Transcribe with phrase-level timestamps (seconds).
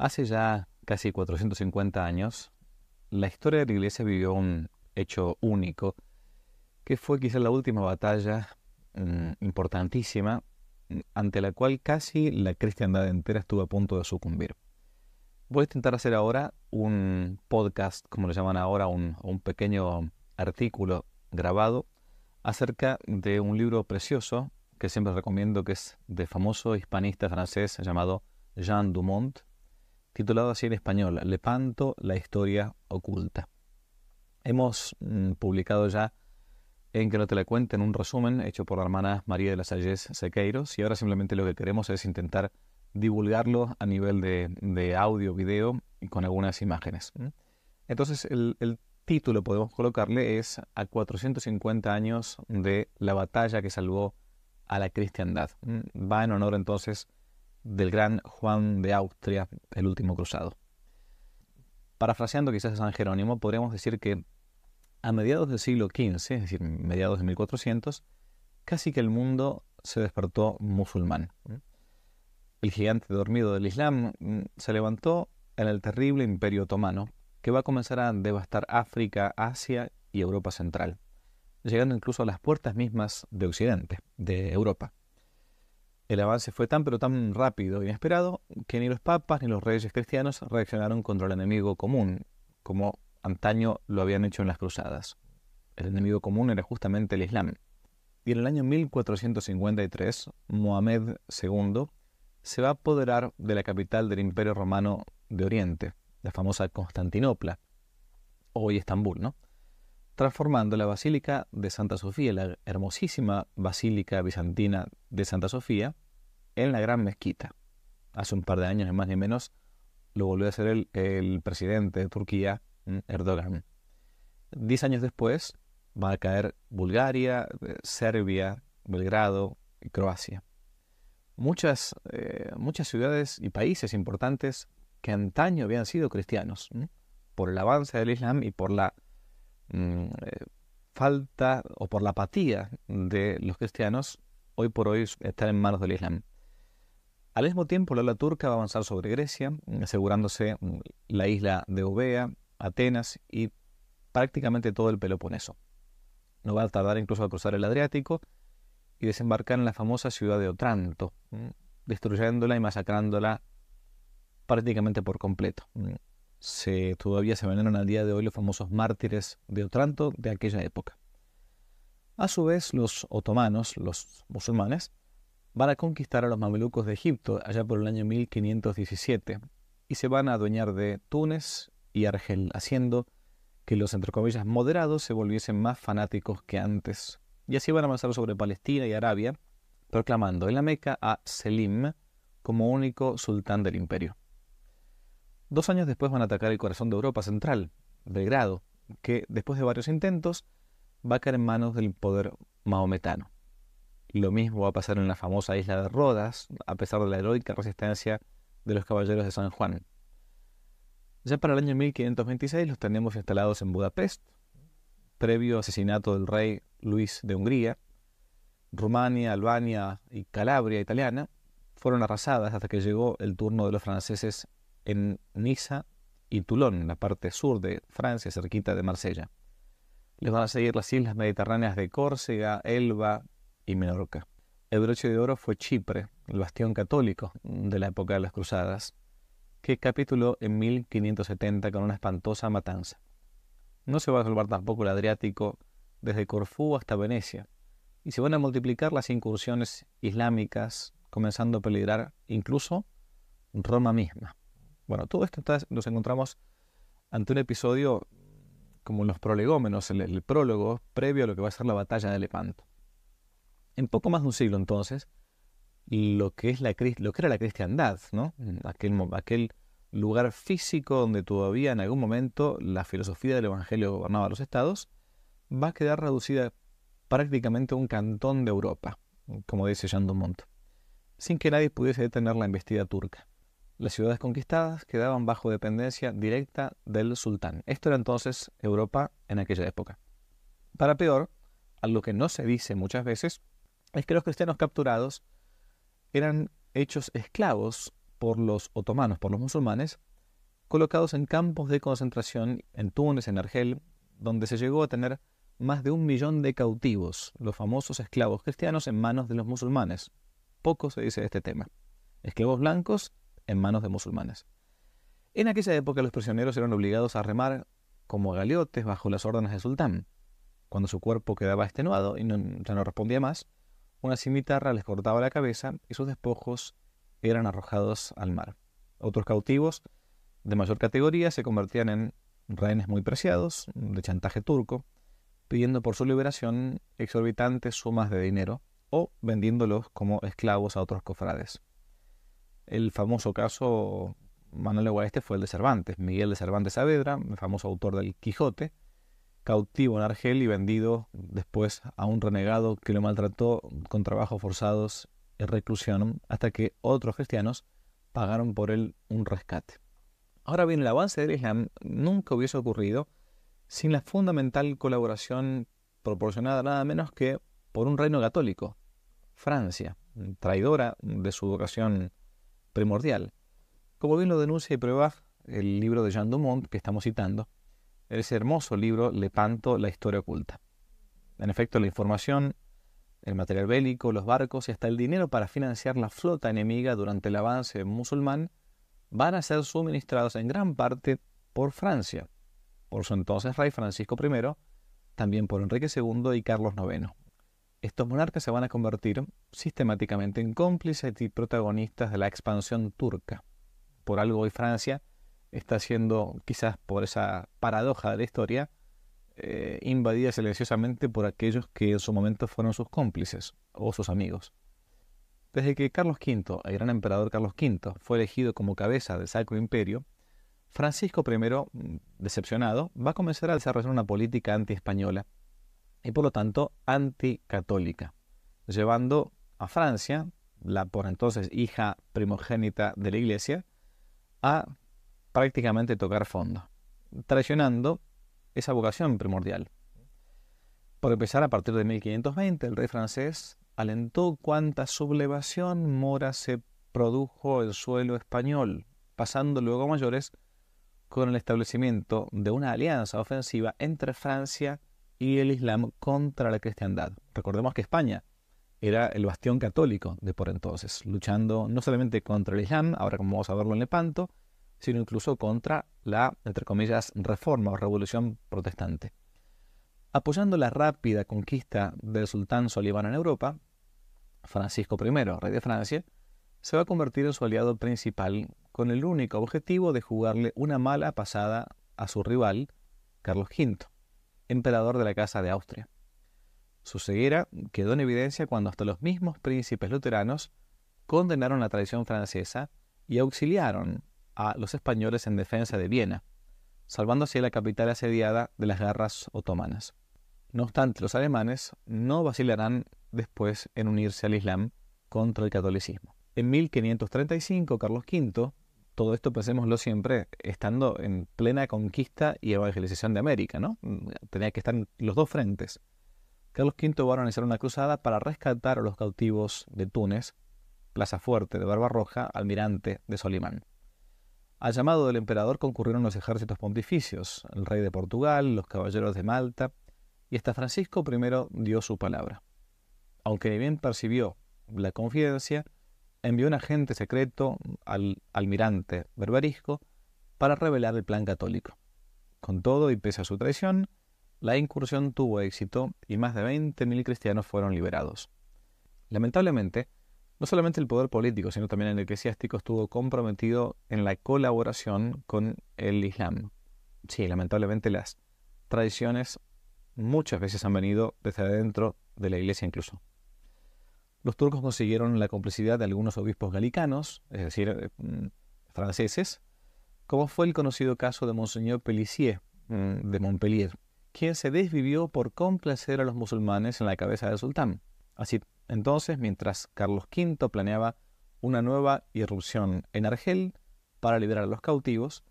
[0.00, 2.50] Hace ya casi 450 años,
[3.10, 5.94] la historia de la Iglesia vivió un hecho único,
[6.84, 8.48] que fue quizá la última batalla
[8.94, 10.42] mm, importantísima
[11.12, 14.56] ante la cual casi la cristiandad entera estuvo a punto de sucumbir.
[15.50, 21.04] Voy a intentar hacer ahora un podcast, como le llaman ahora, un, un pequeño artículo
[21.30, 21.84] grabado
[22.42, 28.22] acerca de un libro precioso que siempre recomiendo, que es de famoso hispanista francés llamado
[28.56, 29.40] Jean Dumont,
[30.12, 33.48] titulado así en español, Lepanto, la historia oculta.
[34.44, 36.12] Hemos mm, publicado ya
[36.92, 39.68] en que no te la cuenten un resumen hecho por la hermana María de las
[39.68, 42.50] Salles Sequeiros y ahora simplemente lo que queremos es intentar
[42.94, 47.12] divulgarlo a nivel de, audio, video y con algunas imágenes.
[47.86, 54.14] Entonces el, el título podemos colocarle es a 450 años de la batalla que salvó
[54.66, 55.50] a la cristiandad.
[55.64, 57.08] Va en honor entonces
[57.62, 60.56] del gran Juan de Austria, el último cruzado.
[61.98, 64.24] Parafraseando quizás a San Jerónimo, podríamos decir que
[65.02, 68.04] a mediados del siglo XV, es decir, mediados de 1400,
[68.64, 71.32] casi que el mundo se despertó musulmán.
[72.62, 77.08] El gigante dormido del Islam mm, se levantó en el terrible imperio otomano,
[77.42, 80.98] que va a comenzar a devastar África, Asia y Europa Central,
[81.62, 84.92] llegando incluso a las puertas mismas de Occidente, de Europa.
[86.10, 89.62] El avance fue tan pero tan rápido e inesperado que ni los papas ni los
[89.62, 92.26] reyes cristianos reaccionaron contra el enemigo común,
[92.64, 95.18] como antaño lo habían hecho en las cruzadas.
[95.76, 97.54] El enemigo común era justamente el Islam.
[98.24, 101.86] Y en el año 1453, Mohamed II
[102.42, 107.60] se va a apoderar de la capital del Imperio Romano de Oriente, la famosa Constantinopla,
[108.52, 109.36] hoy Estambul, ¿no?
[110.20, 115.96] Transformando la Basílica de Santa Sofía, la hermosísima Basílica Bizantina de Santa Sofía,
[116.56, 117.54] en la Gran Mezquita.
[118.12, 119.50] Hace un par de años, ni más ni menos,
[120.12, 123.64] lo volvió a hacer el, presidente de Turquía, mm, Erdogan.
[124.50, 125.54] Diez años después
[125.96, 130.44] va a caer Bulgaria, eh, Serbia, Belgrado y Croacia.
[131.36, 134.68] Muchas, eh, muchas ciudades y países importantes
[135.00, 136.68] que antaño habían sido cristianos,
[137.34, 139.09] por el avance del Islam y por la Mm,
[140.94, 144.18] falta o por la apatía de los cristianos,
[144.54, 146.22] hoy por hoy están en manos del Islam.
[147.32, 151.64] Al mismo tiempo, la ola turca va a avanzar sobre Grecia, asegurándose mm, la isla
[151.68, 153.50] de Eubea, Atenas y
[154.12, 155.56] prácticamente todo el Peloponeso.
[156.42, 158.20] No va a tardar incluso a cruzar el Adriático
[158.98, 161.48] y desembarcar en la famosa ciudad de Otranto, mm,
[161.86, 163.42] destruyéndola y masacrándola
[164.46, 165.68] prácticamente por completo
[166.40, 170.62] se, todavía se veneran al día de hoy los famosos mártires de Otranto de aquella
[170.62, 170.98] época.
[172.16, 174.92] A su vez, los otomanos, los musulmanes,
[175.52, 179.40] van a conquistar a los mamelucos de Egipto allá por el año 1517
[179.88, 183.06] y se van a adueñar de Túnez y Argel, haciendo
[183.64, 187.20] que los, entre comillas, moderados se volviesen más fanáticos que antes.
[187.46, 189.34] Y así van a avanzar sobre Palestina y Arabia,
[189.90, 191.92] proclamando en la Meca a Selim
[192.42, 194.16] como único sultán del imperio.
[195.50, 197.72] Dos años después van a atacar el corazón de Europa Central,
[198.04, 198.62] Belgrado,
[199.02, 200.44] que después de varios intentos
[201.04, 203.32] va a caer en manos del poder maometano.
[204.12, 207.18] Lo mismo va a pasar en la famosa isla de Rodas, a pesar de la
[207.18, 208.20] heroica resistencia
[208.64, 209.84] de los caballeros de San Juan.
[211.24, 214.22] Ya para el año 1526 los tenemos instalados en Budapest,
[215.18, 217.76] previo asesinato del rey Luis de Hungría.
[218.70, 221.28] Rumania, Albania y Calabria italiana
[221.74, 224.46] fueron arrasadas hasta que llegó el turno de los franceses
[224.90, 225.86] en Niza
[226.28, 229.30] y Toulon, en la parte sur de Francia, cerquita de Marsella.
[230.18, 233.22] Les van a seguir las islas mediterráneas de Córcega, Elba
[233.66, 234.26] y Menorca.
[234.70, 238.94] El broche de oro fue Chipre, el bastión católico de la época de las Cruzadas,
[239.62, 243.00] que capituló en 1570 con una espantosa matanza.
[243.86, 245.58] No se va a salvar tampoco el Adriático
[246.00, 247.48] desde Corfú hasta Venecia,
[248.04, 252.86] y se van a multiplicar las incursiones islámicas, comenzando a peligrar incluso
[253.52, 254.36] Roma misma.
[254.90, 256.36] Bueno, todo esto nos encontramos
[257.12, 258.08] ante un episodio
[258.82, 262.18] como los prolegómenos, el, prólogo previo a lo que va a ser la batalla de
[262.18, 262.66] Lepanto.
[263.76, 265.06] En poco más de un siglo entonces,
[265.86, 268.34] lo que, es la, era la cristiandad, ¿no?
[268.64, 269.52] aquel, aquel
[269.92, 274.88] lugar físico donde todavía en algún momento la filosofía del Evangelio gobernaba los estados,
[275.52, 276.52] va a quedar reducida
[277.06, 278.98] prácticamente a un cantón de Europa,
[279.46, 280.42] como dice Jean Dumont,
[281.16, 283.29] sin que nadie pudiese detener la embestida turca.
[283.80, 287.62] Las ciudades conquistadas quedaban bajo dependencia directa del sultán.
[287.64, 289.98] Esto era entonces Europa en aquella época.
[290.76, 291.30] Para peor,
[291.80, 293.40] algo que no se dice muchas veces,
[293.94, 295.22] es que los cristianos capturados
[296.12, 299.98] eran hechos esclavos por los otomanos, por los musulmanes,
[300.68, 303.80] colocados en campos de concentración en Túnez, en Argel,
[304.18, 305.20] donde se llegó a tener
[305.56, 310.10] más de un millón de cautivos, los famosos esclavos cristianos en manos de los musulmanes.
[310.60, 311.68] Poco se dice de este tema.
[312.22, 313.14] Esclavos blancos
[313.50, 314.46] en manos de musulmanes.
[315.34, 317.66] En aquella época los prisioneros eran obligados a remar
[318.06, 320.06] como galeotes bajo las órdenes del sultán.
[320.68, 323.46] Cuando su cuerpo quedaba extenuado y ya no respondía más,
[324.02, 326.76] una cimitarra les cortaba la cabeza y sus despojos
[327.22, 328.56] eran arrojados al mar.
[328.98, 329.82] Otros cautivos
[330.44, 332.14] de mayor categoría se convertían en
[332.48, 334.84] rehenes muy preciados, de chantaje turco,
[335.48, 341.60] pidiendo por su liberación exorbitantes sumas de dinero o vendiéndolos como esclavos a otros cofrades.
[342.70, 344.14] El famoso caso
[344.52, 348.72] Manuel Guaeste fue el de Cervantes, Miguel de Cervantes Saavedra, el famoso autor del Quijote,
[349.42, 355.08] cautivo en Argel y vendido después a un renegado que lo maltrató con trabajos forzados
[355.36, 357.64] y reclusión hasta que otros cristianos
[358.12, 359.74] pagaron por él un rescate.
[360.44, 363.08] Ahora bien, el avance del Islam nunca hubiese ocurrido
[363.66, 365.66] sin la fundamental colaboración
[366.04, 367.40] proporcionada nada menos que
[367.72, 368.76] por un reino católico,
[369.34, 369.96] Francia,
[370.38, 372.12] traidora de su vocación
[372.72, 373.32] primordial.
[373.98, 375.14] Como bien lo denuncia y prueba
[375.44, 377.48] el libro de Jean Dumont que estamos citando,
[378.08, 380.60] ese hermoso libro Lepanto, la historia oculta.
[381.38, 382.54] En efecto, la información,
[383.22, 387.28] el material bélico, los barcos y hasta el dinero para financiar la flota enemiga durante
[387.28, 388.50] el avance musulmán
[389.10, 391.18] van a ser suministrados en gran parte
[391.52, 392.28] por Francia,
[392.88, 394.54] por su entonces rey Francisco I,
[395.14, 397.08] también por Enrique II y Carlos IX.
[397.82, 403.42] Estos monarcas se van a convertir sistemáticamente en cómplices y protagonistas de la expansión turca.
[404.04, 405.00] Por algo hoy Francia
[405.50, 408.70] está siendo, quizás por esa paradoja de la historia,
[409.36, 414.52] eh, invadida silenciosamente por aquellos que en su momento fueron sus cómplices o sus amigos.
[415.54, 419.56] Desde que Carlos V, el gran emperador Carlos V, fue elegido como cabeza del Sacro
[419.56, 420.04] Imperio,
[420.68, 425.24] Francisco I, mm, decepcionado, va a comenzar a desarrollar una política anti-española
[426.02, 428.14] y por lo tanto anticatólica,
[428.66, 430.28] llevando a Francia,
[430.62, 433.64] la por entonces hija primogénita de la Iglesia,
[434.42, 434.66] a
[435.32, 436.68] prácticamente tocar fondo,
[437.26, 438.00] traicionando
[438.54, 439.70] esa vocación primordial.
[441.00, 446.60] Por empezar, a partir de 1520, el rey francés alentó cuanta sublevación mora se
[446.92, 448.86] produjo el suelo español,
[449.16, 450.32] pasando luego a mayores
[451.08, 454.80] con el establecimiento de una alianza ofensiva entre Francia
[455.20, 457.12] y el Islam contra la cristiandad.
[457.34, 458.24] Recordemos que España
[458.80, 463.32] era el bastión católico de por entonces, luchando no solamente contra el Islam, ahora como
[463.32, 464.30] vamos a verlo en Lepanto,
[464.78, 469.12] sino incluso contra la, entre comillas, reforma o revolución protestante.
[470.14, 473.58] Apoyando la rápida conquista del sultán Solimán en Europa,
[474.44, 476.02] Francisco I, rey de Francia,
[476.62, 480.78] se va a convertir en su aliado principal con el único objetivo de jugarle una
[480.78, 481.66] mala pasada
[481.98, 482.68] a su rival,
[483.20, 483.76] Carlos V,
[484.50, 485.88] emperador de la Casa de Austria.
[486.82, 490.50] Su ceguera quedó en evidencia cuando hasta los mismos príncipes luteranos
[491.06, 492.70] condenaron la tradición francesa
[493.06, 494.02] y auxiliaron
[494.34, 496.24] a los españoles en defensa de Viena,
[496.86, 499.94] salvando así la capital asediada de las guerras otomanas.
[500.52, 504.70] No obstante, los alemanes no vacilarán después en unirse al Islam
[505.08, 506.16] contra el catolicismo.
[506.34, 508.52] En 1535, Carlos V,
[508.94, 513.78] todo esto pensémoslo siempre, estando en plena conquista y evangelización de América, ¿no?
[514.30, 515.80] Tenía que estar en los dos frentes.
[516.52, 520.34] Carlos V va a organizar una cruzada para rescatar a los cautivos de Túnez,
[520.92, 523.64] Plaza Fuerte de Barbarroja, almirante de Solimán.
[524.58, 529.22] Al llamado del emperador concurrieron los ejércitos pontificios, el rey de Portugal, los caballeros de
[529.22, 529.72] Malta,
[530.28, 532.42] y hasta Francisco I dio su palabra.
[533.24, 534.36] Aunque bien percibió
[534.68, 535.64] la confidencia,
[536.22, 539.80] envió un agente secreto al almirante berberisco
[540.38, 541.76] para revelar el plan católico.
[542.40, 543.88] Con todo y pese a su traición,
[544.40, 548.30] la incursión tuvo éxito y más de 20.000 cristianos fueron liberados.
[549.10, 549.88] Lamentablemente,
[550.38, 555.56] no solamente el poder político, sino también el eclesiástico estuvo comprometido en la colaboración con
[555.76, 556.50] el Islam.
[557.08, 558.16] Sí, lamentablemente las
[558.68, 559.38] tradiciones
[559.96, 563.02] muchas veces han venido desde adentro de la iglesia incluso.
[564.22, 568.26] Los turcos consiguieron la complicidad de algunos obispos galicanos, es decir, eh, mm,
[568.74, 569.40] franceses,
[570.06, 573.72] como fue el conocido caso de Monseñor Pellissier mm, de Montpellier,
[574.12, 577.80] quien se desvivió por complacer a los musulmanes en la cabeza del sultán.
[578.14, 580.96] Así entonces, mientras Carlos V planeaba
[581.40, 583.54] una nueva irrupción en Argel
[583.98, 585.24] para liberar a los cautivos,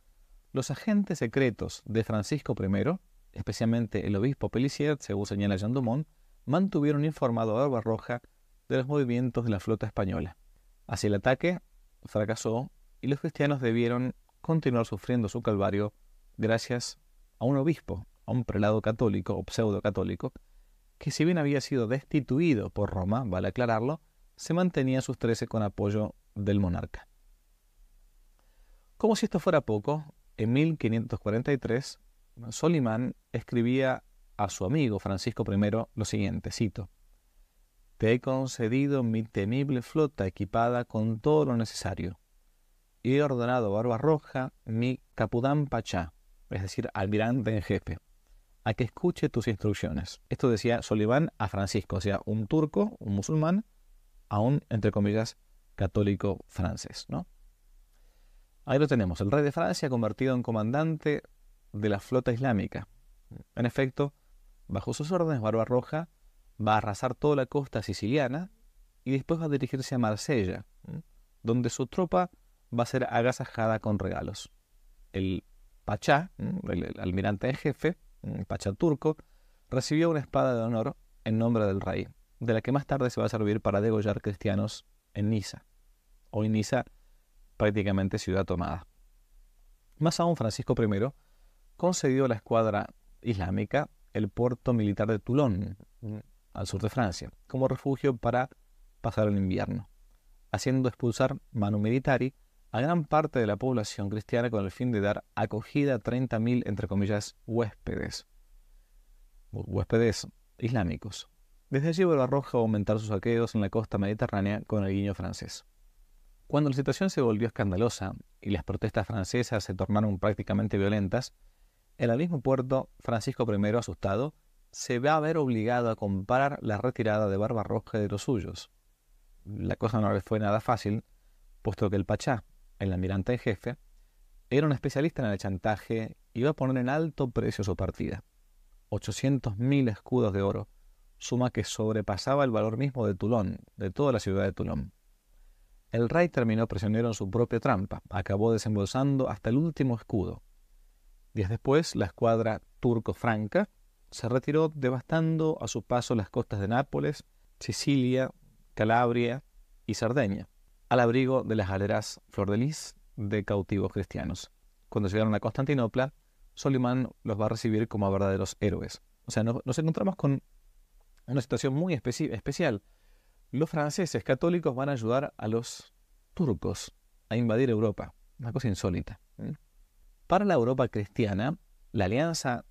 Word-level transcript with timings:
los 0.51 0.71
agentes 0.71 1.19
secretos 1.19 1.83
de 1.85 2.03
Francisco 2.03 2.55
I 2.57 2.97
especialmente 3.33 4.07
el 4.07 4.15
obispo 4.15 4.49
Pellissier, 4.49 4.97
según 4.99 5.27
señala 5.27 5.55
Jean 5.55 5.73
Dumont, 5.73 6.07
mantuvieron 6.45 7.05
informado 7.05 7.75
a 7.77 7.81
Roja 7.81 8.21
de 8.69 8.77
los 8.77 8.87
movimientos 8.87 9.43
de 9.43 9.49
la 9.49 9.59
flota 9.59 9.87
española. 9.87 10.37
Así 10.87 11.07
el 11.07 11.15
ataque 11.15 11.59
fracasó 12.03 12.71
y 13.01 13.07
los 13.07 13.19
cristianos 13.19 13.61
debieron 13.61 14.15
continuar 14.41 14.85
sufriendo 14.85 15.27
su 15.27 15.41
calvario 15.41 15.93
gracias 16.37 16.99
a 17.39 17.45
un 17.45 17.57
obispo, 17.57 18.07
a 18.25 18.31
un 18.31 18.45
prelado 18.45 18.81
católico 18.81 19.35
o 19.35 19.43
pseudo 19.51 19.81
católico, 19.81 20.31
que 20.97 21.11
si 21.11 21.25
bien 21.25 21.37
había 21.37 21.61
sido 21.61 21.87
destituido 21.87 22.69
por 22.69 22.91
Roma, 22.91 23.23
vale 23.25 23.47
aclararlo, 23.47 24.01
se 24.35 24.53
mantenía 24.53 25.01
sus 25.01 25.17
trece 25.17 25.47
con 25.47 25.63
apoyo 25.63 26.15
del 26.35 26.59
monarca. 26.59 27.07
Como 28.97 29.15
si 29.15 29.25
esto 29.25 29.39
fuera 29.39 29.61
poco, 29.61 30.13
en 30.37 30.53
1543, 30.53 31.99
Solimán 32.49 33.15
escribía 33.31 34.03
a 34.37 34.49
su 34.49 34.65
amigo 34.65 34.99
Francisco 34.99 35.43
I 35.51 35.71
lo 35.95 36.05
siguiente, 36.05 36.51
cito, 36.51 36.89
Te 37.99 38.13
he 38.13 38.21
concedido 38.21 39.03
mi 39.03 39.23
temible 39.23 39.81
flota 39.81 40.25
equipada 40.25 40.85
con 40.85 41.19
todo 41.19 41.43
lo 41.43 41.57
necesario, 41.57 42.17
y 43.03 43.15
he 43.15 43.21
ordenado 43.21 43.67
a 43.67 43.69
Barbarroja 43.75 44.53
mi 44.63 45.01
capudán 45.15 45.67
pachá, 45.67 46.13
es 46.49 46.61
decir, 46.61 46.89
almirante 46.93 47.53
en 47.53 47.61
jefe, 47.61 47.97
a 48.63 48.73
que 48.73 48.85
escuche 48.85 49.27
tus 49.27 49.49
instrucciones. 49.49 50.21
Esto 50.29 50.49
decía 50.49 50.81
Solimán 50.81 51.33
a 51.37 51.49
Francisco, 51.49 51.97
o 51.97 52.01
sea, 52.01 52.21
un 52.23 52.47
turco, 52.47 52.95
un 52.99 53.15
musulmán, 53.15 53.65
a 54.29 54.39
un, 54.39 54.63
entre 54.69 54.91
comillas, 54.91 55.37
católico 55.75 56.39
francés, 56.47 57.05
¿no? 57.09 57.27
Ahí 58.63 58.79
lo 58.79 58.87
tenemos, 58.87 59.19
el 59.19 59.29
rey 59.29 59.43
de 59.43 59.51
Francia 59.51 59.89
convertido 59.89 60.33
en 60.35 60.41
comandante 60.41 61.21
de 61.73 61.89
la 61.89 61.99
flota 61.99 62.31
islámica. 62.31 62.87
En 63.55 63.65
efecto, 63.65 64.13
bajo 64.69 64.93
sus 64.93 65.11
órdenes, 65.11 65.41
Barbarroja 65.41 66.07
va 66.59 66.73
a 66.73 66.77
arrasar 66.77 67.15
toda 67.15 67.35
la 67.35 67.45
costa 67.45 67.81
siciliana 67.81 68.51
y 69.03 69.11
después 69.11 69.39
va 69.39 69.45
a 69.45 69.49
dirigirse 69.49 69.95
a 69.95 69.97
Marsella, 69.97 70.65
donde 71.41 71.69
su 71.69 71.87
tropa 71.87 72.29
va 72.77 72.83
a 72.83 72.87
ser 72.87 73.07
agasajada 73.09 73.79
con 73.79 73.97
regalos. 73.97 74.51
El 75.13 75.43
Pachá, 75.85 76.31
el, 76.37 76.93
almirante 76.99 77.49
en 77.49 77.55
jefe, 77.55 77.97
el 78.21 78.45
Pachá 78.45 78.73
turco, 78.73 79.17
recibió 79.69 80.09
una 80.09 80.19
espada 80.19 80.55
de 80.55 80.61
honor 80.61 80.95
en 81.23 81.37
nombre 81.37 81.65
del 81.65 81.81
rey, 81.81 82.07
de 82.39 82.53
la 82.53 82.61
que 82.61 82.71
más 82.71 82.85
tarde 82.85 83.09
se 83.09 83.19
va 83.19 83.25
a 83.25 83.29
servir 83.29 83.61
para 83.61 83.81
degollar 83.81 84.21
cristianos 84.21 84.85
en 85.13 85.29
Niza. 85.29 85.65
Hoy 86.29 86.49
Niza, 86.49 86.85
prácticamente 87.57 88.19
ciudad 88.19 88.45
tomada. 88.45 88.87
Más 89.97 90.19
aún, 90.19 90.35
Francisco 90.35 90.75
I 90.77 91.11
concedió 91.75 92.25
a 92.25 92.27
la 92.27 92.35
escuadra 92.35 92.87
islámica 93.21 93.89
el 94.13 94.29
puerto 94.29 94.73
militar 94.73 95.07
de 95.07 95.19
Toulon, 95.19 95.77
al 96.53 96.67
sur 96.67 96.81
de 96.81 96.89
Francia, 96.89 97.31
como 97.47 97.67
refugio 97.67 98.17
para 98.17 98.49
pasar 99.01 99.27
el 99.27 99.37
invierno, 99.37 99.89
haciendo 100.51 100.89
expulsar 100.89 101.37
Manu 101.51 101.79
Militari 101.79 102.33
a 102.71 102.81
gran 102.81 103.05
parte 103.05 103.39
de 103.39 103.47
la 103.47 103.57
población 103.57 104.09
cristiana 104.09 104.49
con 104.49 104.63
el 104.63 104.71
fin 104.71 104.91
de 104.91 105.01
dar 105.01 105.23
acogida 105.35 105.95
a 105.95 105.99
30.000, 105.99 106.63
entre 106.65 106.87
comillas, 106.87 107.35
huéspedes, 107.47 108.27
huéspedes 109.51 110.27
islámicos. 110.57 111.29
Desde 111.69 111.89
allí 111.89 112.03
Barbarroja 112.03 112.57
a 112.57 112.61
aumentar 112.61 112.99
sus 112.99 113.09
saqueos 113.09 113.55
en 113.55 113.61
la 113.61 113.69
costa 113.69 113.97
mediterránea 113.97 114.61
con 114.65 114.83
el 114.83 114.93
guiño 114.93 115.13
francés. 115.13 115.65
Cuando 116.47 116.69
la 116.69 116.75
situación 116.75 117.11
se 117.11 117.21
volvió 117.21 117.47
escandalosa 117.47 118.15
y 118.41 118.49
las 118.49 118.63
protestas 118.63 119.05
francesas 119.05 119.63
se 119.63 119.75
tornaron 119.75 120.17
prácticamente 120.17 120.77
violentas, 120.77 121.33
en 121.99 122.09
el 122.09 122.17
mismo 122.17 122.41
puerto, 122.41 122.89
Francisco 122.99 123.45
I, 123.53 123.67
asustado, 123.75 124.33
se 124.71 124.99
va 124.99 125.15
a 125.15 125.19
ver 125.19 125.37
obligado 125.37 125.89
a 125.89 125.95
comparar 125.95 126.59
la 126.61 126.77
retirada 126.77 127.27
de 127.27 127.37
Barbarroja 127.37 127.97
de 127.97 128.07
los 128.07 128.23
suyos. 128.23 128.69
La 129.45 129.75
cosa 129.75 129.99
no 129.99 130.13
le 130.13 130.21
fue 130.21 130.39
nada 130.39 130.61
fácil, 130.61 131.03
puesto 131.61 131.89
que 131.89 131.95
el 131.95 132.05
Pachá, 132.05 132.43
el 132.77 132.93
almirante 132.93 133.33
en 133.33 133.39
jefe, 133.39 133.77
era 134.49 134.65
un 134.65 134.73
especialista 134.73 135.23
en 135.23 135.31
el 135.31 135.37
chantaje 135.37 136.17
y 136.33 136.41
iba 136.41 136.51
a 136.51 136.53
poner 136.53 136.77
en 136.77 136.89
alto 136.89 137.29
precio 137.31 137.63
su 137.63 137.75
partida. 137.75 138.23
800.000 138.89 139.91
escudos 139.91 140.33
de 140.33 140.41
oro, 140.41 140.67
suma 141.17 141.51
que 141.51 141.63
sobrepasaba 141.63 142.43
el 142.43 142.51
valor 142.51 142.77
mismo 142.77 143.05
de 143.05 143.15
Toulon, 143.15 143.59
de 143.75 143.91
toda 143.91 144.11
la 144.11 144.19
ciudad 144.19 144.43
de 144.43 144.53
Toulon. 144.53 144.93
El 145.91 146.09
rey 146.09 146.29
terminó 146.29 146.67
prisionero 146.67 147.07
en 147.07 147.13
su 147.13 147.29
propia 147.29 147.59
trampa, 147.59 148.01
acabó 148.09 148.51
desembolsando 148.51 149.29
hasta 149.29 149.49
el 149.49 149.57
último 149.57 149.95
escudo. 149.95 150.43
Días 151.33 151.49
después, 151.49 151.95
la 151.95 152.05
escuadra 152.05 152.61
turco-franca 152.79 153.69
se 154.11 154.29
retiró 154.29 154.71
devastando 154.73 155.57
a 155.61 155.67
su 155.67 155.83
paso 155.83 156.15
las 156.15 156.29
costas 156.29 156.59
de 156.59 156.67
Nápoles, 156.67 157.23
Sicilia, 157.59 158.31
Calabria 158.73 159.43
y 159.85 159.95
Sardeña 159.95 160.47
al 160.89 160.99
abrigo 160.99 161.43
de 161.43 161.55
las 161.55 161.69
galeras 161.69 162.19
Flor 162.29 162.49
de 162.49 162.57
Lis 162.57 162.95
de 163.15 163.45
cautivos 163.45 163.93
cristianos. 163.93 164.51
Cuando 164.89 165.07
llegaron 165.07 165.35
a 165.35 165.39
Constantinopla, 165.39 166.13
Solimán 166.55 167.09
los 167.23 167.39
va 167.39 167.45
a 167.45 167.49
recibir 167.49 167.87
como 167.87 168.11
verdaderos 168.11 168.57
héroes. 168.59 169.01
O 169.25 169.31
sea, 169.31 169.43
nos 169.43 169.79
encontramos 169.79 170.15
con 170.15 170.41
una 171.27 171.41
situación 171.41 171.73
muy 171.75 171.93
especial. 171.93 172.81
Los 173.51 173.69
franceses 173.69 174.23
católicos 174.23 174.75
van 174.75 174.89
a 174.89 174.93
ayudar 174.93 175.33
a 175.37 175.47
los 175.47 175.93
turcos 176.33 176.91
a 177.29 177.37
invadir 177.37 177.69
Europa. 177.69 178.13
Una 178.39 178.51
cosa 178.51 178.67
insólita. 178.67 179.19
Para 180.25 180.45
la 180.45 180.55
Europa 180.55 180.87
cristiana, 180.87 181.57
la 181.91 182.05
alianza 182.05 182.65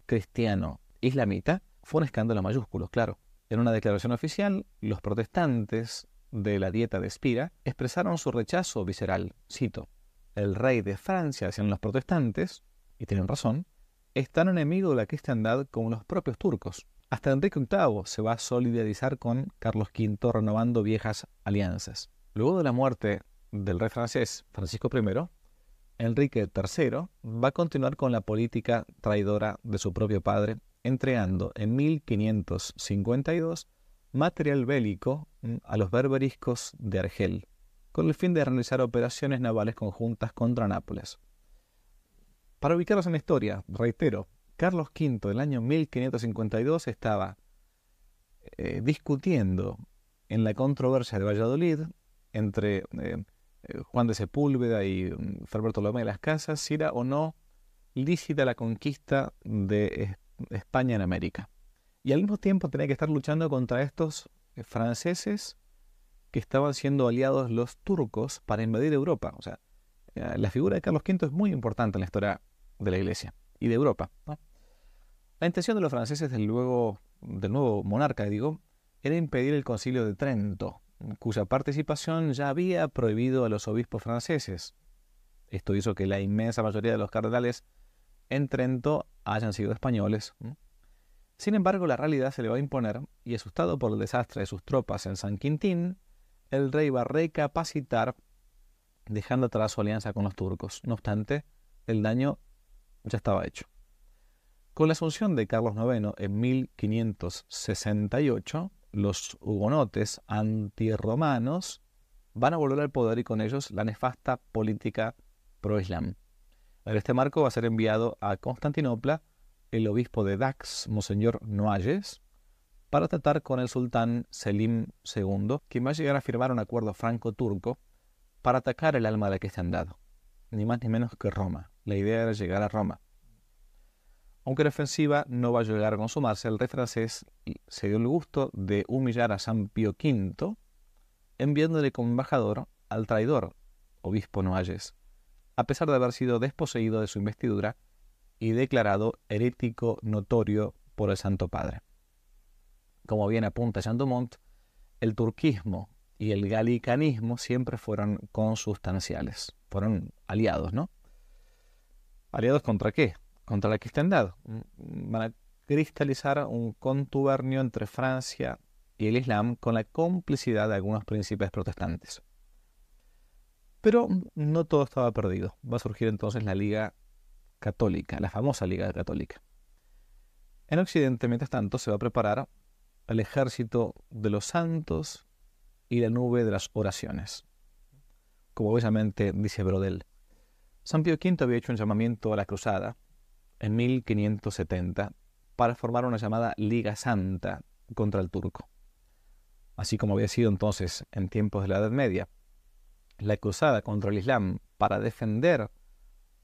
cristiano-islamita 1.01 1.63
fue 1.83 2.01
un 2.01 2.05
escándalo 2.05 2.43
mayúsculo, 2.43 2.89
claro. 2.89 3.19
En 3.49 3.61
una 3.61 3.73
declaración 3.73 4.13
oficial, 4.13 4.67
los 4.81 5.01
protestantes 5.01 6.07
de 6.31 6.59
la 6.59 6.71
dieta 6.71 7.01
de 7.01 7.07
Espira 7.07 7.53
expresaron 7.65 8.19
su 8.19 8.31
rechazo 8.31 8.85
visceral. 8.85 9.35
Cito, 9.51 9.89
el 10.35 10.55
rey 10.55 10.83
de 10.83 10.97
Francia, 10.97 11.49
hacia 11.49 11.65
los 11.65 11.79
protestantes, 11.79 12.63
y 12.99 13.07
tienen 13.07 13.29
razón, 13.29 13.67
es 14.15 14.31
tan 14.31 14.49
enemigo 14.49 14.91
de 14.91 14.97
la 14.97 15.07
cristiandad 15.07 15.67
como 15.71 15.91
los 15.91 16.05
propios 16.05 16.37
turcos. 16.37 16.87
Hasta 17.11 17.31
Enrique 17.31 17.59
VIII 17.61 18.03
se 18.05 18.21
va 18.21 18.33
a 18.33 18.39
solidarizar 18.39 19.19
con 19.19 19.49
Carlos 19.59 19.89
V 19.97 20.33
renovando 20.33 20.83
viejas 20.83 21.27
alianzas. 21.45 22.11
Luego 22.35 22.59
de 22.59 22.65
la 22.65 22.73
muerte 22.73 23.23
del 23.51 23.81
rey 23.81 23.89
francés 23.89 24.45
Francisco 24.53 24.91
I, 24.93 25.29
Enrique 25.99 26.49
III 26.55 27.09
va 27.25 27.49
a 27.49 27.53
continuar 27.53 27.97
con 27.97 28.13
la 28.13 28.21
política 28.21 28.85
traidora 29.01 29.59
de 29.63 29.79
su 29.79 29.93
propio 29.93 30.21
padre, 30.21 30.59
entregando 30.83 31.53
en 31.55 31.77
1552 31.77 33.69
material 34.13 34.67
bélico 34.67 35.29
mm, 35.43 35.57
a 35.65 35.77
los 35.77 35.91
berberiscos 35.91 36.73
de 36.79 36.99
Argel, 36.99 37.49
con 37.93 38.09
el 38.09 38.15
fin 38.15 38.35
de 38.35 38.45
realizar 38.45 38.81
operaciones 38.81 39.41
navales 39.41 39.75
conjuntas 39.75 40.33
contra 40.33 40.69
Nápoles. 40.69 41.19
Para 42.61 42.77
ubicarlos 42.77 43.07
en 43.07 43.13
la 43.13 43.19
historia, 43.19 43.65
reitero, 43.69 44.29
Carlos 44.57 44.89
V 44.99 45.21
del 45.29 45.39
año 45.39 45.61
1552 45.61 46.89
estaba 46.89 47.37
eh, 48.57 48.81
discutiendo 48.83 49.79
en 50.29 50.43
la 50.43 50.55
controversia 50.55 51.19
de 51.19 51.25
Valladolid 51.25 51.81
entre 52.33 52.79
eh, 52.79 53.25
eh, 53.63 53.79
Juan 53.85 54.07
de 54.07 54.15
Sepúlveda 54.15 54.85
y 54.85 55.11
mm, 55.11 55.45
Fer 55.47 55.61
Bartolomé 55.61 56.01
de 56.01 56.07
las 56.07 56.19
Casas 56.19 56.61
si 56.61 56.75
era 56.75 56.91
o 56.91 57.05
no 57.05 57.37
lícita 57.95 58.45
la 58.45 58.55
conquista 58.55 59.33
de 59.45 60.17
España 60.51 60.97
en 60.97 61.03
América. 61.03 61.49
Y 62.03 62.13
al 62.13 62.21
mismo 62.21 62.39
tiempo 62.39 62.69
tenía 62.69 62.87
que 62.87 62.93
estar 62.93 63.09
luchando 63.09 63.49
contra 63.51 63.83
estos 63.83 64.31
eh, 64.55 64.63
franceses 64.63 65.57
que 66.31 66.39
estaban 66.39 66.75
siendo 66.75 67.09
aliados 67.09 67.51
los 67.51 67.77
turcos 67.79 68.41
para 68.45 68.63
invadir 68.63 68.93
Europa. 68.93 69.35
O 69.37 69.43
sea, 69.43 69.61
eh, 70.15 70.35
la 70.37 70.51
figura 70.51 70.75
de 70.75 70.81
Carlos 70.81 71.03
V 71.07 71.27
es 71.27 71.33
muy 71.33 71.53
importante 71.53 71.99
en 71.99 72.01
la 72.01 72.07
historia 72.07 72.41
de 72.79 72.91
la 72.91 72.99
Iglesia 72.99 73.35
y 73.59 73.69
de 73.69 73.75
Europa. 73.75 74.11
La 75.41 75.47
intención 75.47 75.77
de 75.77 75.81
los 75.81 75.91
franceses 75.91 76.31
del, 76.31 76.47
del 76.47 77.53
nuevo 77.53 77.83
monarca, 77.85 78.25
digo, 78.25 78.61
era 79.03 79.17
impedir 79.17 79.55
el 79.55 79.65
concilio 79.65 80.05
de 80.05 80.15
Trento, 80.15 80.81
cuya 81.19 81.45
participación 81.45 82.33
ya 82.33 82.49
había 82.49 82.89
prohibido 82.89 83.45
a 83.45 83.49
los 83.49 83.69
obispos 83.69 84.03
franceses. 84.03 84.75
Esto 85.49 85.75
hizo 85.75 85.95
que 85.95 86.07
la 86.07 86.21
inmensa 86.21 86.63
mayoría 86.63 86.93
de 86.93 86.99
los 86.99 87.11
cardenales 87.11 87.65
en 88.31 88.49
Trento 88.49 89.07
hayan 89.25 89.53
sido 89.53 89.73
españoles. 89.73 90.35
Sin 91.37 91.55
embargo, 91.55 91.87
la 91.87 91.97
realidad 91.97 92.33
se 92.33 92.43
le 92.43 92.49
va 92.49 92.57
a 92.57 92.61
imponer 92.61 93.03
y 93.25 93.35
asustado 93.35 93.79
por 93.79 93.93
el 93.93 93.99
desastre 93.99 94.41
de 94.41 94.47
sus 94.47 94.65
tropas 94.65 95.05
en 95.07 95.17
San 95.17 95.37
Quintín, 95.39 95.99
el 96.51 96.73
rey 96.73 96.91
va 96.91 97.03
a 97.03 97.05
recapacitar 97.05 98.17
dejando 99.07 99.47
atrás 99.47 99.71
su 99.73 99.81
alianza 99.81 100.13
con 100.13 100.25
los 100.25 100.35
turcos. 100.35 100.83
No 100.85 100.95
obstante, 100.95 101.45
el 101.87 102.03
daño 102.03 102.41
ya 103.05 103.19
estaba 103.19 103.47
hecho. 103.47 103.67
Con 104.75 104.89
la 104.89 104.93
asunción 104.93 105.37
de 105.37 105.47
Carlos 105.47 105.75
IX 105.77 106.13
en 106.19 106.41
1568, 106.41 108.73
los 108.93 109.39
hugonotes 109.41 110.21
antirromanos 110.27 111.83
van 112.35 112.53
a 112.55 112.59
volver 112.59 112.81
al 112.81 112.91
poder 112.91 113.19
y 113.19 113.25
con 113.25 113.41
ellos 113.41 113.71
la 113.71 113.85
nefasta 113.85 114.37
política 114.37 115.17
pro-islam. 115.61 116.17
En 116.85 116.97
este 116.97 117.15
marco 117.15 117.43
va 117.43 117.49
a 117.49 117.53
ser 117.53 117.65
enviado 117.65 118.17
a 118.21 118.37
Constantinopla 118.37 119.23
el 119.71 119.87
obispo 119.89 120.25
de 120.25 120.37
Dax, 120.37 120.89
Monseñor 120.89 121.47
Noailles, 121.47 122.23
para 122.91 123.09
tratar 123.09 123.43
con 123.43 123.61
el 123.61 123.69
sultán 123.69 124.27
Selim 124.31 124.87
II, 125.15 125.59
quien 125.69 125.87
va 125.87 125.91
a 125.91 125.95
llegar 125.95 126.17
a 126.17 126.23
firmar 126.23 126.51
un 126.51 126.59
acuerdo 126.59 126.95
franco-turco 126.95 127.79
para 128.41 128.59
atacar 128.59 128.97
el 128.97 129.05
alma 129.05 129.27
de 129.27 129.33
la 129.33 129.39
cristiandad. 129.39 129.89
ni 130.51 130.65
más 130.65 130.81
ni 130.83 130.89
menos 130.89 131.15
que 131.19 131.31
Roma. 131.31 131.71
La 131.85 131.97
idea 131.97 132.23
era 132.23 132.33
llegar 132.33 132.63
a 132.63 132.69
Roma. 132.69 133.01
Aunque 134.45 134.65
la 134.65 134.71
ofensiva 134.71 135.27
no 135.29 135.53
va 135.53 135.61
a 135.61 135.65
llegar 135.65 135.93
a 135.93 135.99
consumarse, 135.99 136.49
el 136.49 136.59
rey 136.59 136.69
francés 136.69 137.27
se 137.67 137.89
dio 137.89 137.99
el 137.99 138.07
gusto 138.07 138.49
de 138.55 138.87
humillar 138.89 139.31
a 139.31 139.39
San 139.39 139.69
Pío 139.69 139.91
V, 139.91 140.57
enviándole 141.37 141.93
como 141.93 142.09
embajador 142.09 142.67
al 142.89 143.07
traidor, 143.07 143.55
obispo 144.01 144.43
Noailles, 144.43 144.95
a 145.59 145.65
pesar 145.65 145.89
de 145.89 145.97
haber 145.97 146.13
sido 146.13 146.39
desposeído 146.39 147.01
de 147.01 147.09
su 147.09 147.19
investidura 147.19 147.77
y 148.39 148.53
declarado 148.53 149.15
herético 149.29 149.99
notorio 150.03 150.73
por 150.95 151.11
el 151.11 151.17
Santo 151.17 151.49
Padre. 151.49 151.81
Como 153.09 153.27
bien 153.27 153.43
apunta 153.43 153.81
Jean 153.81 153.99
Dumont, 153.99 154.37
el 155.01 155.17
turquismo 155.17 155.91
y 156.17 156.31
el 156.31 156.49
galicanismo 156.49 157.39
siempre 157.39 157.77
fueron 157.77 158.21
consustanciales, 158.31 159.57
fueron 159.69 160.13
aliados, 160.29 160.73
¿no? 160.73 160.91
¿Aliados 162.31 162.63
contra 162.63 162.93
qué? 162.93 163.15
Contra 163.45 163.69
la 163.69 163.81
cristiandad. 163.81 164.37
Mm, 164.45 165.11
van 165.11 165.23
a 165.23 165.35
cristalizar 165.67 166.47
un 166.47 166.73
contubernio 166.75 167.61
entre 167.61 167.89
Francia 167.89 168.61
y 168.97 169.09
el 169.09 169.17
Islam 169.17 169.57
con 169.57 169.75
la 169.75 169.83
complicidad 169.83 170.69
de 170.69 170.77
algunos 170.77 171.05
príncipes 171.05 171.51
protestantes. 171.51 172.23
Pero 173.81 174.09
no 174.35 174.65
todo 174.65 174.85
estaba 174.85 175.13
perdido. 175.13 175.57
Va 175.71 175.77
a 175.77 175.81
surgir 175.81 176.09
entonces 176.09 176.43
la 176.43 176.55
Liga 176.55 176.95
Católica, 177.59 178.19
la 178.21 178.31
famosa 178.31 178.67
Liga 178.67 178.93
Católica. 178.93 179.43
En 180.67 180.79
Occidente, 180.79 181.29
mientras 181.29 181.51
tanto, 181.51 181.79
se 181.79 181.91
va 181.91 181.97
a 181.97 182.01
preparar 182.01 182.49
el 183.07 183.21
ejército 183.21 183.95
de 184.11 184.31
los 184.31 184.45
santos 184.45 185.27
y 185.89 186.01
la 186.01 186.11
nube 186.11 186.45
de 186.45 186.51
las 186.51 186.71
oraciones. 186.75 187.45
Como 188.53 188.71
obviamente 188.71 189.33
dice 189.33 189.63
Brodel, 189.63 190.05
San 190.83 191.03
Pío 191.03 191.15
V 191.15 191.37
había 191.41 191.57
hecho 191.57 191.73
un 191.73 191.79
llamamiento 191.79 192.33
a 192.33 192.37
la 192.37 192.45
cruzada 192.45 192.97
en 193.61 193.77
1570 193.77 195.13
para 195.57 195.75
formar 195.75 196.05
una 196.05 196.19
llamada 196.19 196.55
Liga 196.57 196.97
Santa 196.97 197.63
contra 197.95 198.21
el 198.21 198.31
turco. 198.31 198.69
Así 199.77 199.97
como 199.97 200.15
había 200.15 200.29
sido 200.29 200.51
entonces 200.51 201.05
en 201.13 201.29
tiempos 201.29 201.63
de 201.63 201.69
la 201.69 201.79
Edad 201.79 201.91
Media, 201.91 202.29
la 203.19 203.37
cruzada 203.37 203.83
contra 203.83 204.11
el 204.11 204.19
Islam 204.19 204.59
para 204.77 204.99
defender 204.99 205.71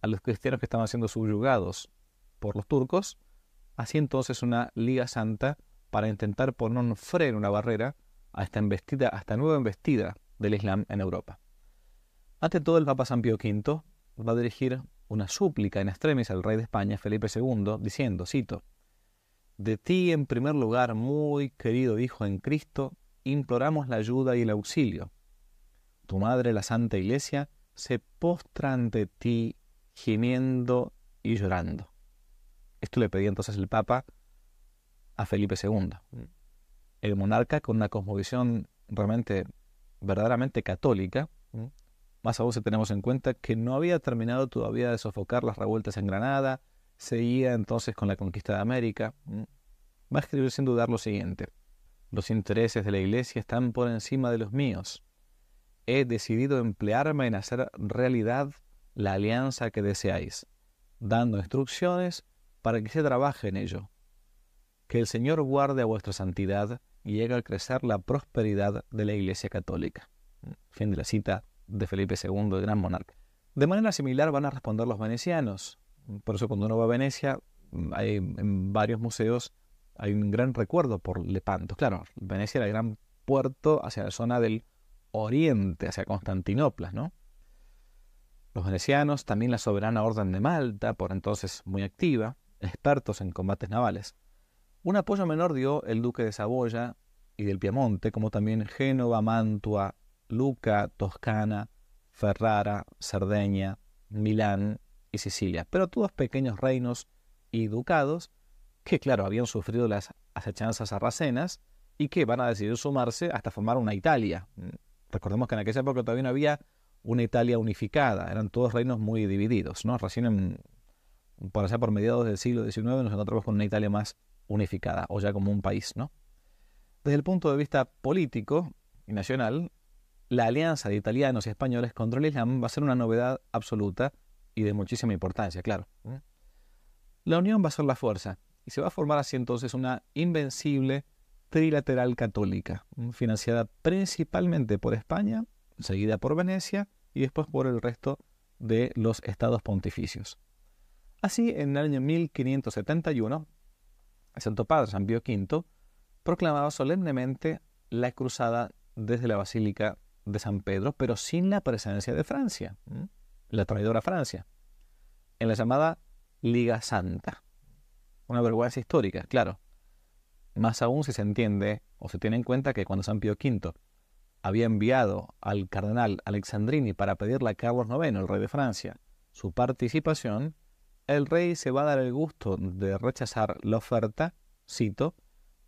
a 0.02 0.06
los 0.06 0.20
cristianos 0.20 0.60
que 0.60 0.66
estaban 0.66 0.88
siendo 0.88 1.08
subyugados 1.08 1.90
por 2.38 2.56
los 2.56 2.66
turcos, 2.66 3.18
así 3.76 3.98
entonces 3.98 4.42
una 4.42 4.70
Liga 4.74 5.06
Santa 5.08 5.56
para 5.90 6.08
intentar 6.08 6.54
poner 6.54 6.78
un 6.78 6.96
freno, 6.96 7.38
una 7.38 7.50
barrera 7.50 7.96
a 8.32 8.42
esta 8.42 8.58
embestida, 8.58 9.08
a 9.08 9.36
nueva 9.36 9.56
embestida 9.56 10.16
del 10.38 10.54
Islam 10.54 10.84
en 10.88 11.00
Europa. 11.00 11.38
Ante 12.40 12.60
todo, 12.60 12.78
el 12.78 12.84
Papa 12.84 13.06
San 13.06 13.22
Pío 13.22 13.36
V 13.36 13.80
va 14.18 14.32
a 14.32 14.36
dirigir 14.36 14.82
una 15.08 15.28
súplica 15.28 15.80
en 15.80 15.88
extremis 15.88 16.30
al 16.30 16.42
rey 16.42 16.56
de 16.56 16.64
España, 16.64 16.98
Felipe 16.98 17.28
II, 17.34 17.76
diciendo, 17.80 18.26
cito, 18.26 18.64
De 19.56 19.78
ti 19.78 20.12
en 20.12 20.26
primer 20.26 20.54
lugar, 20.54 20.94
muy 20.94 21.50
querido 21.50 21.98
Hijo 21.98 22.26
en 22.26 22.38
Cristo, 22.38 22.92
imploramos 23.22 23.88
la 23.88 23.96
ayuda 23.96 24.36
y 24.36 24.42
el 24.42 24.50
auxilio. 24.50 25.10
Tu 26.06 26.18
madre, 26.18 26.52
la 26.52 26.62
Santa 26.62 26.96
Iglesia, 26.98 27.48
se 27.74 27.98
postra 27.98 28.72
ante 28.72 29.06
ti 29.06 29.56
gimiendo 29.94 30.92
y 31.22 31.36
llorando. 31.36 31.90
Esto 32.80 33.00
le 33.00 33.08
pedía 33.08 33.28
entonces 33.28 33.56
el 33.56 33.68
Papa 33.68 34.04
a 35.16 35.26
Felipe 35.26 35.54
II. 35.62 35.90
El 37.00 37.16
monarca 37.16 37.60
con 37.60 37.76
una 37.76 37.88
cosmovisión 37.88 38.68
realmente, 38.88 39.44
verdaderamente 40.00 40.62
católica, 40.62 41.28
más 42.22 42.40
aún 42.40 42.52
si 42.52 42.60
tenemos 42.62 42.90
en 42.90 43.02
cuenta 43.02 43.34
que 43.34 43.54
no 43.54 43.74
había 43.74 43.98
terminado 43.98 44.48
todavía 44.48 44.90
de 44.90 44.98
sofocar 44.98 45.44
las 45.44 45.58
revueltas 45.58 45.96
en 45.98 46.06
Granada, 46.06 46.60
seguía 46.96 47.52
entonces 47.52 47.94
con 47.94 48.08
la 48.08 48.16
conquista 48.16 48.54
de 48.54 48.60
América. 48.60 49.14
Va 49.28 50.18
a 50.18 50.20
escribir 50.20 50.50
sin 50.50 50.64
dudar 50.64 50.88
lo 50.88 50.98
siguiente. 50.98 51.48
Los 52.10 52.30
intereses 52.30 52.84
de 52.84 52.90
la 52.90 52.98
Iglesia 52.98 53.40
están 53.40 53.72
por 53.72 53.88
encima 53.90 54.30
de 54.30 54.38
los 54.38 54.52
míos. 54.52 55.02
He 55.86 56.04
decidido 56.04 56.58
emplearme 56.58 57.26
en 57.26 57.34
hacer 57.34 57.70
realidad 57.74 58.50
la 58.94 59.14
alianza 59.14 59.70
que 59.70 59.82
deseáis, 59.82 60.46
dando 60.98 61.38
instrucciones 61.38 62.24
para 62.62 62.80
que 62.80 62.88
se 62.88 63.02
trabaje 63.02 63.48
en 63.48 63.56
ello. 63.56 63.90
Que 64.86 64.98
el 64.98 65.06
Señor 65.06 65.42
guarde 65.42 65.82
a 65.82 65.86
vuestra 65.86 66.12
santidad 66.12 66.80
y 67.02 67.14
llegue 67.14 67.34
a 67.34 67.42
crecer 67.42 67.84
la 67.84 67.98
prosperidad 67.98 68.84
de 68.90 69.04
la 69.04 69.12
Iglesia 69.12 69.50
Católica. 69.50 70.08
Fin 70.70 70.90
de 70.90 70.96
la 70.96 71.04
cita 71.04 71.44
de 71.66 71.86
Felipe 71.86 72.14
II, 72.22 72.60
gran 72.60 72.78
monarca. 72.78 73.14
De 73.54 73.66
manera 73.66 73.92
similar 73.92 74.30
van 74.30 74.46
a 74.46 74.50
responder 74.50 74.86
los 74.86 74.98
venecianos. 74.98 75.78
Por 76.24 76.36
eso 76.36 76.48
cuando 76.48 76.66
uno 76.66 76.76
va 76.76 76.84
a 76.84 76.88
Venecia, 76.88 77.38
hay 77.92 78.16
en 78.16 78.72
varios 78.72 79.00
museos 79.00 79.52
hay 79.96 80.12
un 80.12 80.30
gran 80.30 80.54
recuerdo 80.54 80.98
por 80.98 81.24
Lepanto. 81.24 81.76
Claro, 81.76 82.04
Venecia 82.16 82.58
era 82.58 82.66
el 82.66 82.72
gran 82.72 82.98
puerto 83.24 83.84
hacia 83.84 84.04
la 84.04 84.10
zona 84.10 84.40
del 84.40 84.64
oriente, 85.14 85.86
hacia 85.86 86.04
Constantinopla, 86.04 86.90
¿no? 86.90 87.12
Los 88.52 88.64
venecianos, 88.64 89.24
también 89.24 89.50
la 89.50 89.58
soberana 89.58 90.02
Orden 90.02 90.32
de 90.32 90.40
Malta, 90.40 90.94
por 90.94 91.12
entonces 91.12 91.62
muy 91.64 91.82
activa, 91.82 92.36
expertos 92.60 93.20
en 93.20 93.30
combates 93.30 93.70
navales. 93.70 94.16
Un 94.82 94.96
apoyo 94.96 95.24
menor 95.24 95.54
dio 95.54 95.84
el 95.84 96.02
duque 96.02 96.24
de 96.24 96.32
Saboya 96.32 96.96
y 97.36 97.44
del 97.44 97.58
Piamonte, 97.58 98.12
como 98.12 98.30
también 98.30 98.66
Génova, 98.66 99.22
Mantua, 99.22 99.94
Luca, 100.28 100.88
Toscana, 100.96 101.70
Ferrara, 102.10 102.84
Cerdeña, 103.00 103.78
Milán 104.08 104.80
y 105.12 105.18
Sicilia, 105.18 105.66
pero 105.70 105.88
todos 105.88 106.12
pequeños 106.12 106.60
reinos 106.60 107.08
y 107.50 107.68
ducados 107.68 108.30
que, 108.82 108.98
claro, 108.98 109.24
habían 109.24 109.46
sufrido 109.46 109.86
las 109.88 110.12
acechanzas 110.34 110.88
sarracenas 110.90 111.60
y 111.98 112.08
que 112.08 112.24
van 112.24 112.40
a 112.40 112.48
decidir 112.48 112.76
sumarse 112.76 113.30
hasta 113.32 113.50
formar 113.50 113.76
una 113.76 113.94
Italia. 113.94 114.48
Recordemos 115.14 115.46
que 115.46 115.54
en 115.54 115.60
aquella 115.60 115.80
época 115.80 116.02
todavía 116.02 116.24
no 116.24 116.28
había 116.28 116.60
una 117.04 117.22
Italia 117.22 117.56
unificada, 117.58 118.30
eran 118.30 118.50
todos 118.50 118.72
reinos 118.72 118.98
muy 118.98 119.26
divididos, 119.26 119.84
¿no? 119.84 119.96
Recién 119.96 120.26
en, 120.26 120.58
por 121.52 121.64
allá 121.64 121.78
por 121.78 121.92
mediados 121.92 122.26
del 122.26 122.36
siglo 122.36 122.64
XIX 122.64 122.84
nos 122.84 123.12
encontramos 123.12 123.44
con 123.44 123.54
una 123.54 123.64
Italia 123.64 123.88
más 123.88 124.16
unificada, 124.48 125.06
o 125.08 125.20
ya 125.20 125.32
como 125.32 125.52
un 125.52 125.62
país, 125.62 125.92
¿no? 125.94 126.10
Desde 127.04 127.14
el 127.14 127.22
punto 127.22 127.50
de 127.50 127.56
vista 127.56 127.84
político 127.84 128.72
y 129.06 129.12
nacional, 129.12 129.70
la 130.28 130.46
alianza 130.46 130.88
de 130.88 130.96
italianos 130.96 131.46
y 131.46 131.50
españoles 131.50 131.92
contra 131.92 132.18
el 132.18 132.26
Islam 132.26 132.60
va 132.60 132.66
a 132.66 132.70
ser 132.70 132.82
una 132.82 132.96
novedad 132.96 133.40
absoluta 133.52 134.12
y 134.56 134.62
de 134.64 134.72
muchísima 134.72 135.12
importancia, 135.12 135.62
claro. 135.62 135.86
La 137.24 137.38
unión 137.38 137.62
va 137.62 137.68
a 137.68 137.72
ser 137.72 137.84
la 137.84 137.94
fuerza 137.94 138.38
y 138.66 138.72
se 138.72 138.80
va 138.80 138.88
a 138.88 138.90
formar 138.90 139.18
así 139.18 139.36
entonces 139.36 139.74
una 139.74 140.02
invencible 140.14 141.04
trilateral 141.54 142.16
católica, 142.16 142.84
financiada 143.12 143.66
principalmente 143.82 144.76
por 144.76 144.92
España, 144.92 145.44
seguida 145.78 146.18
por 146.18 146.34
Venecia 146.34 146.88
y 147.12 147.20
después 147.20 147.46
por 147.46 147.68
el 147.68 147.80
resto 147.80 148.18
de 148.58 148.90
los 148.96 149.22
estados 149.22 149.62
pontificios. 149.62 150.36
Así, 151.22 151.50
en 151.50 151.76
el 151.76 151.84
año 151.84 152.00
1571, 152.00 153.46
el 154.34 154.42
Santo 154.42 154.64
Padre 154.64 154.90
San 154.90 155.06
Pío 155.06 155.22
V 155.24 155.62
proclamaba 156.24 156.72
solemnemente 156.72 157.60
la 157.88 158.10
cruzada 158.10 158.72
desde 158.96 159.28
la 159.28 159.36
Basílica 159.36 159.96
de 160.24 160.40
San 160.40 160.60
Pedro, 160.60 160.92
pero 160.92 161.16
sin 161.16 161.50
la 161.50 161.60
presencia 161.60 162.14
de 162.14 162.24
Francia, 162.24 162.78
la 163.48 163.64
traidora 163.64 164.02
Francia, 164.02 164.44
en 165.38 165.46
la 165.46 165.54
llamada 165.54 166.00
Liga 166.40 166.82
Santa. 166.82 167.44
Una 168.26 168.40
vergüenza 168.40 168.80
histórica, 168.80 169.22
claro. 169.28 169.60
Más 170.54 170.82
aún 170.82 171.02
si 171.04 171.12
se 171.12 171.22
entiende 171.22 171.82
o 171.98 172.08
se 172.08 172.18
tiene 172.18 172.36
en 172.36 172.44
cuenta 172.44 172.72
que 172.72 172.84
cuando 172.84 173.02
San 173.02 173.20
Pío 173.20 173.32
V 173.32 173.72
había 174.42 174.66
enviado 174.66 175.34
al 175.40 175.68
cardenal 175.68 176.18
Alexandrini 176.24 176.92
para 176.92 177.16
pedirle 177.16 177.50
a 177.50 177.54
Carlos 177.54 177.88
IX, 177.88 178.18
el 178.18 178.28
rey 178.28 178.40
de 178.40 178.48
Francia, 178.48 178.96
su 179.32 179.52
participación, 179.52 180.54
el 181.06 181.26
rey 181.26 181.56
se 181.56 181.70
va 181.70 181.82
a 181.82 181.86
dar 181.86 181.98
el 181.98 182.12
gusto 182.12 182.56
de 182.56 182.96
rechazar 182.98 183.58
la 183.62 183.78
oferta, 183.78 184.34
cito, 184.70 185.14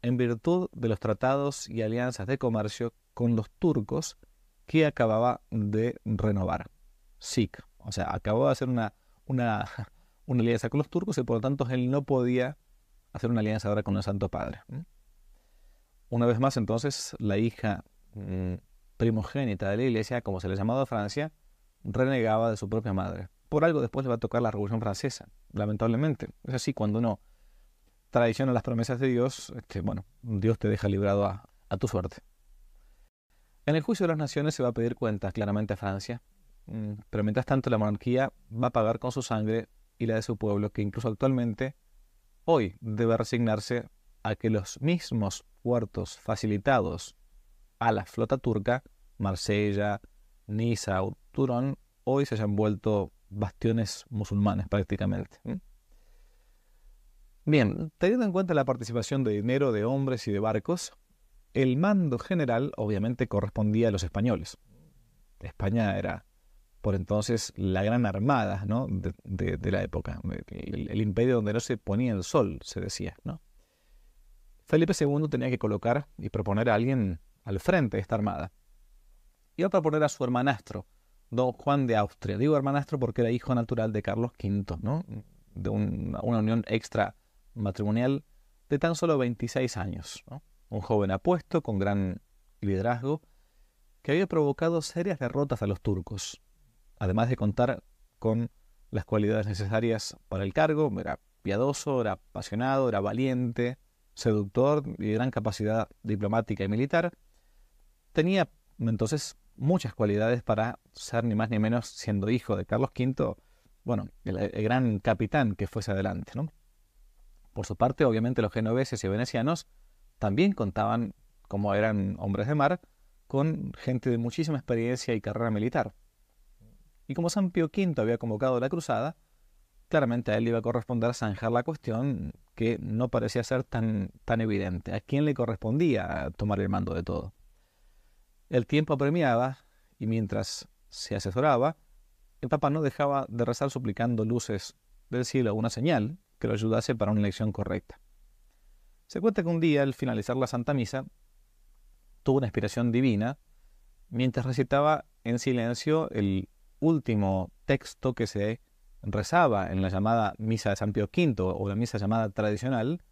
en 0.03 0.17
virtud 0.17 0.69
de 0.73 0.89
los 0.89 1.01
tratados 1.01 1.69
y 1.69 1.83
alianzas 1.83 2.27
de 2.27 2.39
comercio 2.39 2.95
con 3.13 3.35
los 3.35 3.51
turcos 3.51 4.19
que 4.67 4.87
acababa 4.87 5.41
de 5.51 5.97
renovar. 6.05 6.71
SIC, 7.19 7.61
o 7.79 7.93
sea, 7.93 8.15
acabó 8.15 8.47
de 8.47 8.53
hacer 8.53 8.69
una, 8.69 8.95
una, 9.25 9.65
una 10.27 10.43
alianza 10.43 10.69
con 10.69 10.79
los 10.79 10.89
turcos 10.89 11.19
y 11.19 11.23
por 11.23 11.37
lo 11.37 11.41
tanto 11.41 11.67
él 11.71 11.91
no 11.91 12.03
podía 12.05 12.57
hacer 13.17 13.31
una 13.31 13.41
alianza 13.41 13.69
ahora 13.69 13.83
con 13.83 13.97
el 13.97 14.03
Santo 14.03 14.29
Padre. 14.29 14.63
Una 16.09 16.27
vez 16.27 16.39
más, 16.39 16.57
entonces, 16.57 17.17
la 17.19 17.39
hija 17.39 17.83
mm, 18.15 18.55
primogénita 18.97 19.71
de 19.71 19.77
la 19.79 19.83
iglesia, 19.85 20.21
como 20.21 20.41
se 20.41 20.49
le 20.49 20.57
llamaba 20.57 20.83
a 20.83 20.87
Francia, 20.87 21.33
renegaba 21.83 22.51
de 22.51 22.57
su 22.57 22.69
propia 22.69 22.93
madre. 22.93 23.29
Por 23.49 23.65
algo 23.65 23.81
después 23.81 24.05
le 24.05 24.09
va 24.09 24.17
a 24.17 24.19
tocar 24.19 24.43
la 24.43 24.51
Revolución 24.51 24.81
Francesa, 24.81 25.29
lamentablemente. 25.53 26.29
Es 26.45 26.55
así, 26.55 26.75
cuando 26.75 26.99
uno 26.99 27.21
traiciona 28.11 28.53
las 28.53 28.63
promesas 28.63 29.01
de 29.01 29.09
Dios, 29.09 29.53
este, 29.57 29.81
bueno, 29.81 30.05
Dios 30.23 30.59
te 30.59 30.69
deja 30.69 30.89
librado 30.89 31.25
a, 31.25 31.49
a 31.69 31.77
tu 31.77 31.89
suerte. 31.89 32.19
En 33.65 33.77
el 33.77 33.83
juicio 33.83 34.05
de 34.05 34.09
las 34.09 34.19
naciones 34.19 34.55
se 34.55 34.63
va 34.63 34.71
a 34.71 34.73
pedir 34.73 34.95
cuentas 34.95 35.33
claramente 35.33 35.75
a 35.75 35.77
Francia 35.77 36.23
mm, 36.67 36.93
pero 37.11 37.25
mientras 37.25 37.47
tanto 37.47 37.71
la 37.71 37.79
monarquía 37.79 38.33
va 38.53 38.69
a 38.69 38.73
pagar 38.73 38.99
con 38.99 39.11
su 39.11 39.23
sangre 39.23 39.69
y 39.99 40.07
la 40.07 40.17
de 40.17 40.23
su 40.23 40.37
pueblo, 40.37 40.71
que 40.71 40.83
incluso 40.83 41.09
actualmente 41.09 41.75
hoy 42.47 42.77
debe 42.81 43.17
resignarse 43.17 43.89
a 44.23 44.37
que 44.37 44.51
los 44.51 44.81
mismos 44.81 45.45
puertos 45.63 46.19
facilitados 46.19 47.17
a 47.79 47.93
la 47.93 48.07
flota 48.07 48.39
turca, 48.39 48.83
Marsella, 49.19 50.01
Niza 50.47 51.03
o 51.03 51.19
Turón, 51.33 51.77
hoy 52.05 52.25
se 52.25 52.37
hayan 52.37 52.57
vuelto 52.57 53.13
bastiones 53.29 54.05
musulmanes 54.09 54.69
prácticamente. 54.69 55.39
Bien, 57.45 57.93
teniendo 57.99 58.25
en 58.25 58.33
cuenta 58.33 58.55
la 58.55 58.65
participación 58.65 59.25
de 59.25 59.33
dinero, 59.33 59.73
de 59.73 59.85
hombres 59.85 60.27
y 60.29 60.33
de 60.33 60.39
barcos, 60.39 60.93
el 61.53 61.77
mando 61.77 62.19
general 62.19 62.73
obviamente 62.77 63.27
correspondía 63.27 63.89
a 63.89 63.91
los 63.91 64.05
españoles. 64.05 64.57
España 65.41 65.99
era 65.99 66.26
por 66.87 66.95
entonces 66.95 67.53
la 67.57 67.83
gran 67.83 68.07
armada 68.07 68.63
¿no? 68.65 68.87
de, 68.89 69.73
la 69.73 69.83
época, 69.83 70.21
el, 70.51 71.01
imperio 71.01 71.35
donde 71.35 71.53
no 71.53 71.59
se 71.59 71.79
ponía 71.79 72.13
el 72.13 72.23
sol, 72.23 72.61
se 72.63 72.81
decía. 72.81 73.17
¿no? 73.25 73.43
Felipe 74.67 74.93
II 74.97 75.29
tenía 75.29 75.51
que 75.51 75.59
colocar 75.59 76.07
y 76.17 76.29
proponer 76.29 76.71
a 76.71 76.77
alguien 76.77 77.19
al 77.43 77.59
frente 77.59 77.97
de 77.97 78.03
esta 78.03 78.15
armada. 78.15 78.53
Iba 79.57 79.67
a 79.67 79.71
proponer 79.71 80.05
a 80.05 80.09
su 80.09 80.23
hermanastro, 80.23 80.87
don 81.29 81.51
Juan 81.55 81.89
de 81.89 81.97
Austria. 81.97 82.39
Digo 82.39 82.57
hermanastro 82.57 83.01
porque 83.01 83.23
era 83.23 83.33
hijo 83.33 83.53
natural 83.53 83.93
de 83.93 84.03
Carlos 84.03 84.31
V, 84.41 84.79
¿no? 84.81 85.03
de 85.57 85.71
una, 85.71 86.21
unión 86.21 86.63
extra 86.69 87.17
matrimonial 87.55 88.25
de 88.69 88.79
tan 88.79 88.95
solo 88.95 89.19
26 89.19 89.77
años. 89.77 90.23
Un 90.69 90.83
joven 90.83 91.11
apuesto, 91.11 91.63
con 91.63 91.81
gran 91.81 92.23
liderazgo, 92.61 93.23
que 94.03 94.13
había 94.13 94.29
provocado 94.29 94.83
serias 94.83 95.19
derrotas 95.19 95.63
a 95.63 95.67
los 95.67 95.81
turcos, 95.81 96.41
además 96.99 97.29
de 97.29 97.37
contar 97.37 97.83
con 98.19 98.51
las 98.91 99.05
cualidades 99.05 99.47
necesarias 99.47 100.17
para 100.29 100.45
el 100.45 100.53
cargo. 100.53 100.93
Era 100.99 101.21
piadoso, 101.43 102.01
era 102.01 102.13
apasionado, 102.13 102.89
era 102.89 103.01
valiente, 103.01 103.79
seductor 104.17 104.83
y 104.99 105.09
de 105.09 105.15
gran 105.15 105.31
capacidad 105.31 105.89
diplomática 106.03 106.65
y 106.65 106.69
militar, 106.69 107.13
tenía 108.13 108.49
entonces 108.79 109.37
muchas 109.57 109.95
cualidades 109.95 110.43
para 110.43 110.79
ser 110.93 111.25
ni 111.25 111.35
más 111.35 111.51
ni 111.51 111.59
menos, 111.59 111.87
siendo 111.87 112.31
hijo 112.31 112.57
de 112.57 112.65
Carlos 112.65 112.91
V, 112.99 113.37
bueno, 113.85 114.09
el, 114.25 114.51
gran 114.63 114.99
capitán 115.01 115.55
que 115.55 115.67
fuese 115.67 115.93
adelante. 115.93 116.33
¿no? 116.35 116.51
Por 117.53 117.67
su 117.67 117.77
parte, 117.77 118.07
obviamente 118.07 118.41
los 118.41 118.53
genoveses 118.53 119.05
y 119.05 119.09
venecianos 119.09 119.67
también 120.19 120.53
contaban, 120.53 121.15
como 121.47 121.75
eran 121.75 122.17
hombres 122.19 122.49
de 122.49 122.55
mar, 122.55 122.81
con 123.27 123.73
gente 123.77 124.09
de 124.09 124.19
muchísima 124.19 124.57
experiencia 124.57 125.15
y 125.15 125.21
carrera 125.21 125.51
militar. 125.51 125.93
Y 127.07 127.15
como 127.15 127.31
San 127.31 127.51
Pío 127.51 127.67
V 127.67 127.95
había 127.99 128.19
convocado 128.19 128.59
la 128.61 128.69
cruzada, 128.69 129.17
claramente 129.89 130.33
a 130.33 130.37
él 130.37 130.49
iba 130.49 130.59
a 130.59 130.63
corresponder 130.63 131.15
zanjar 131.15 131.53
la 131.53 131.63
cuestión 131.63 132.33
que 132.55 132.79
no 132.81 133.09
parecía 133.09 133.45
ser 133.45 133.63
tan, 133.65 134.11
tan 134.25 134.41
evidente. 134.41 134.95
¿A 134.95 135.01
quién 135.01 135.25
le 135.25 135.35
correspondía 135.35 136.31
tomar 136.37 136.61
el 136.61 136.69
mando 136.69 136.95
de 136.95 137.03
todo? 137.03 137.35
El 138.49 138.67
tiempo 138.67 138.95
apremiaba 138.95 139.59
y 139.99 140.07
mientras 140.07 140.69
se 140.89 141.17
asesoraba, 141.17 141.77
el 142.41 142.49
Papa 142.49 142.71
no 142.71 142.83
dejaba 142.83 143.27
de 143.29 143.45
rezar 143.45 143.71
suplicando 143.71 144.25
luces 144.25 144.77
del 145.11 145.25
cielo 145.25 145.55
una 145.55 145.71
señal 145.71 146.19
que 146.39 146.49
lo 146.49 146.55
ayudase 146.55 146.95
para 146.95 147.13
una 147.13 147.21
elección 147.21 147.53
correcta. 147.53 148.01
Se 149.07 149.21
cuenta 149.21 149.43
que 149.43 149.49
un 149.49 149.61
día, 149.61 149.83
al 149.83 149.95
finalizar 149.95 150.37
la 150.37 150.47
Santa 150.47 150.75
Misa, 150.75 151.07
tuvo 152.23 152.39
una 152.39 152.49
inspiración 152.49 152.91
divina 152.91 153.39
mientras 154.09 154.47
recitaba 154.47 155.07
en 155.25 155.39
silencio 155.39 156.11
el 156.11 156.49
último 156.81 157.51
texto 157.65 158.15
que 158.15 158.27
se 158.27 158.61
rezaba 159.03 159.71
en 159.71 159.83
la 159.83 159.89
llamada 159.89 160.35
Misa 160.39 160.71
de 160.71 160.77
San 160.77 160.93
Pío 160.93 161.09
V 161.15 161.35
o 161.39 161.69
la 161.69 161.77
misa 161.77 161.99
llamada 161.99 162.29
tradicional, 162.31 163.03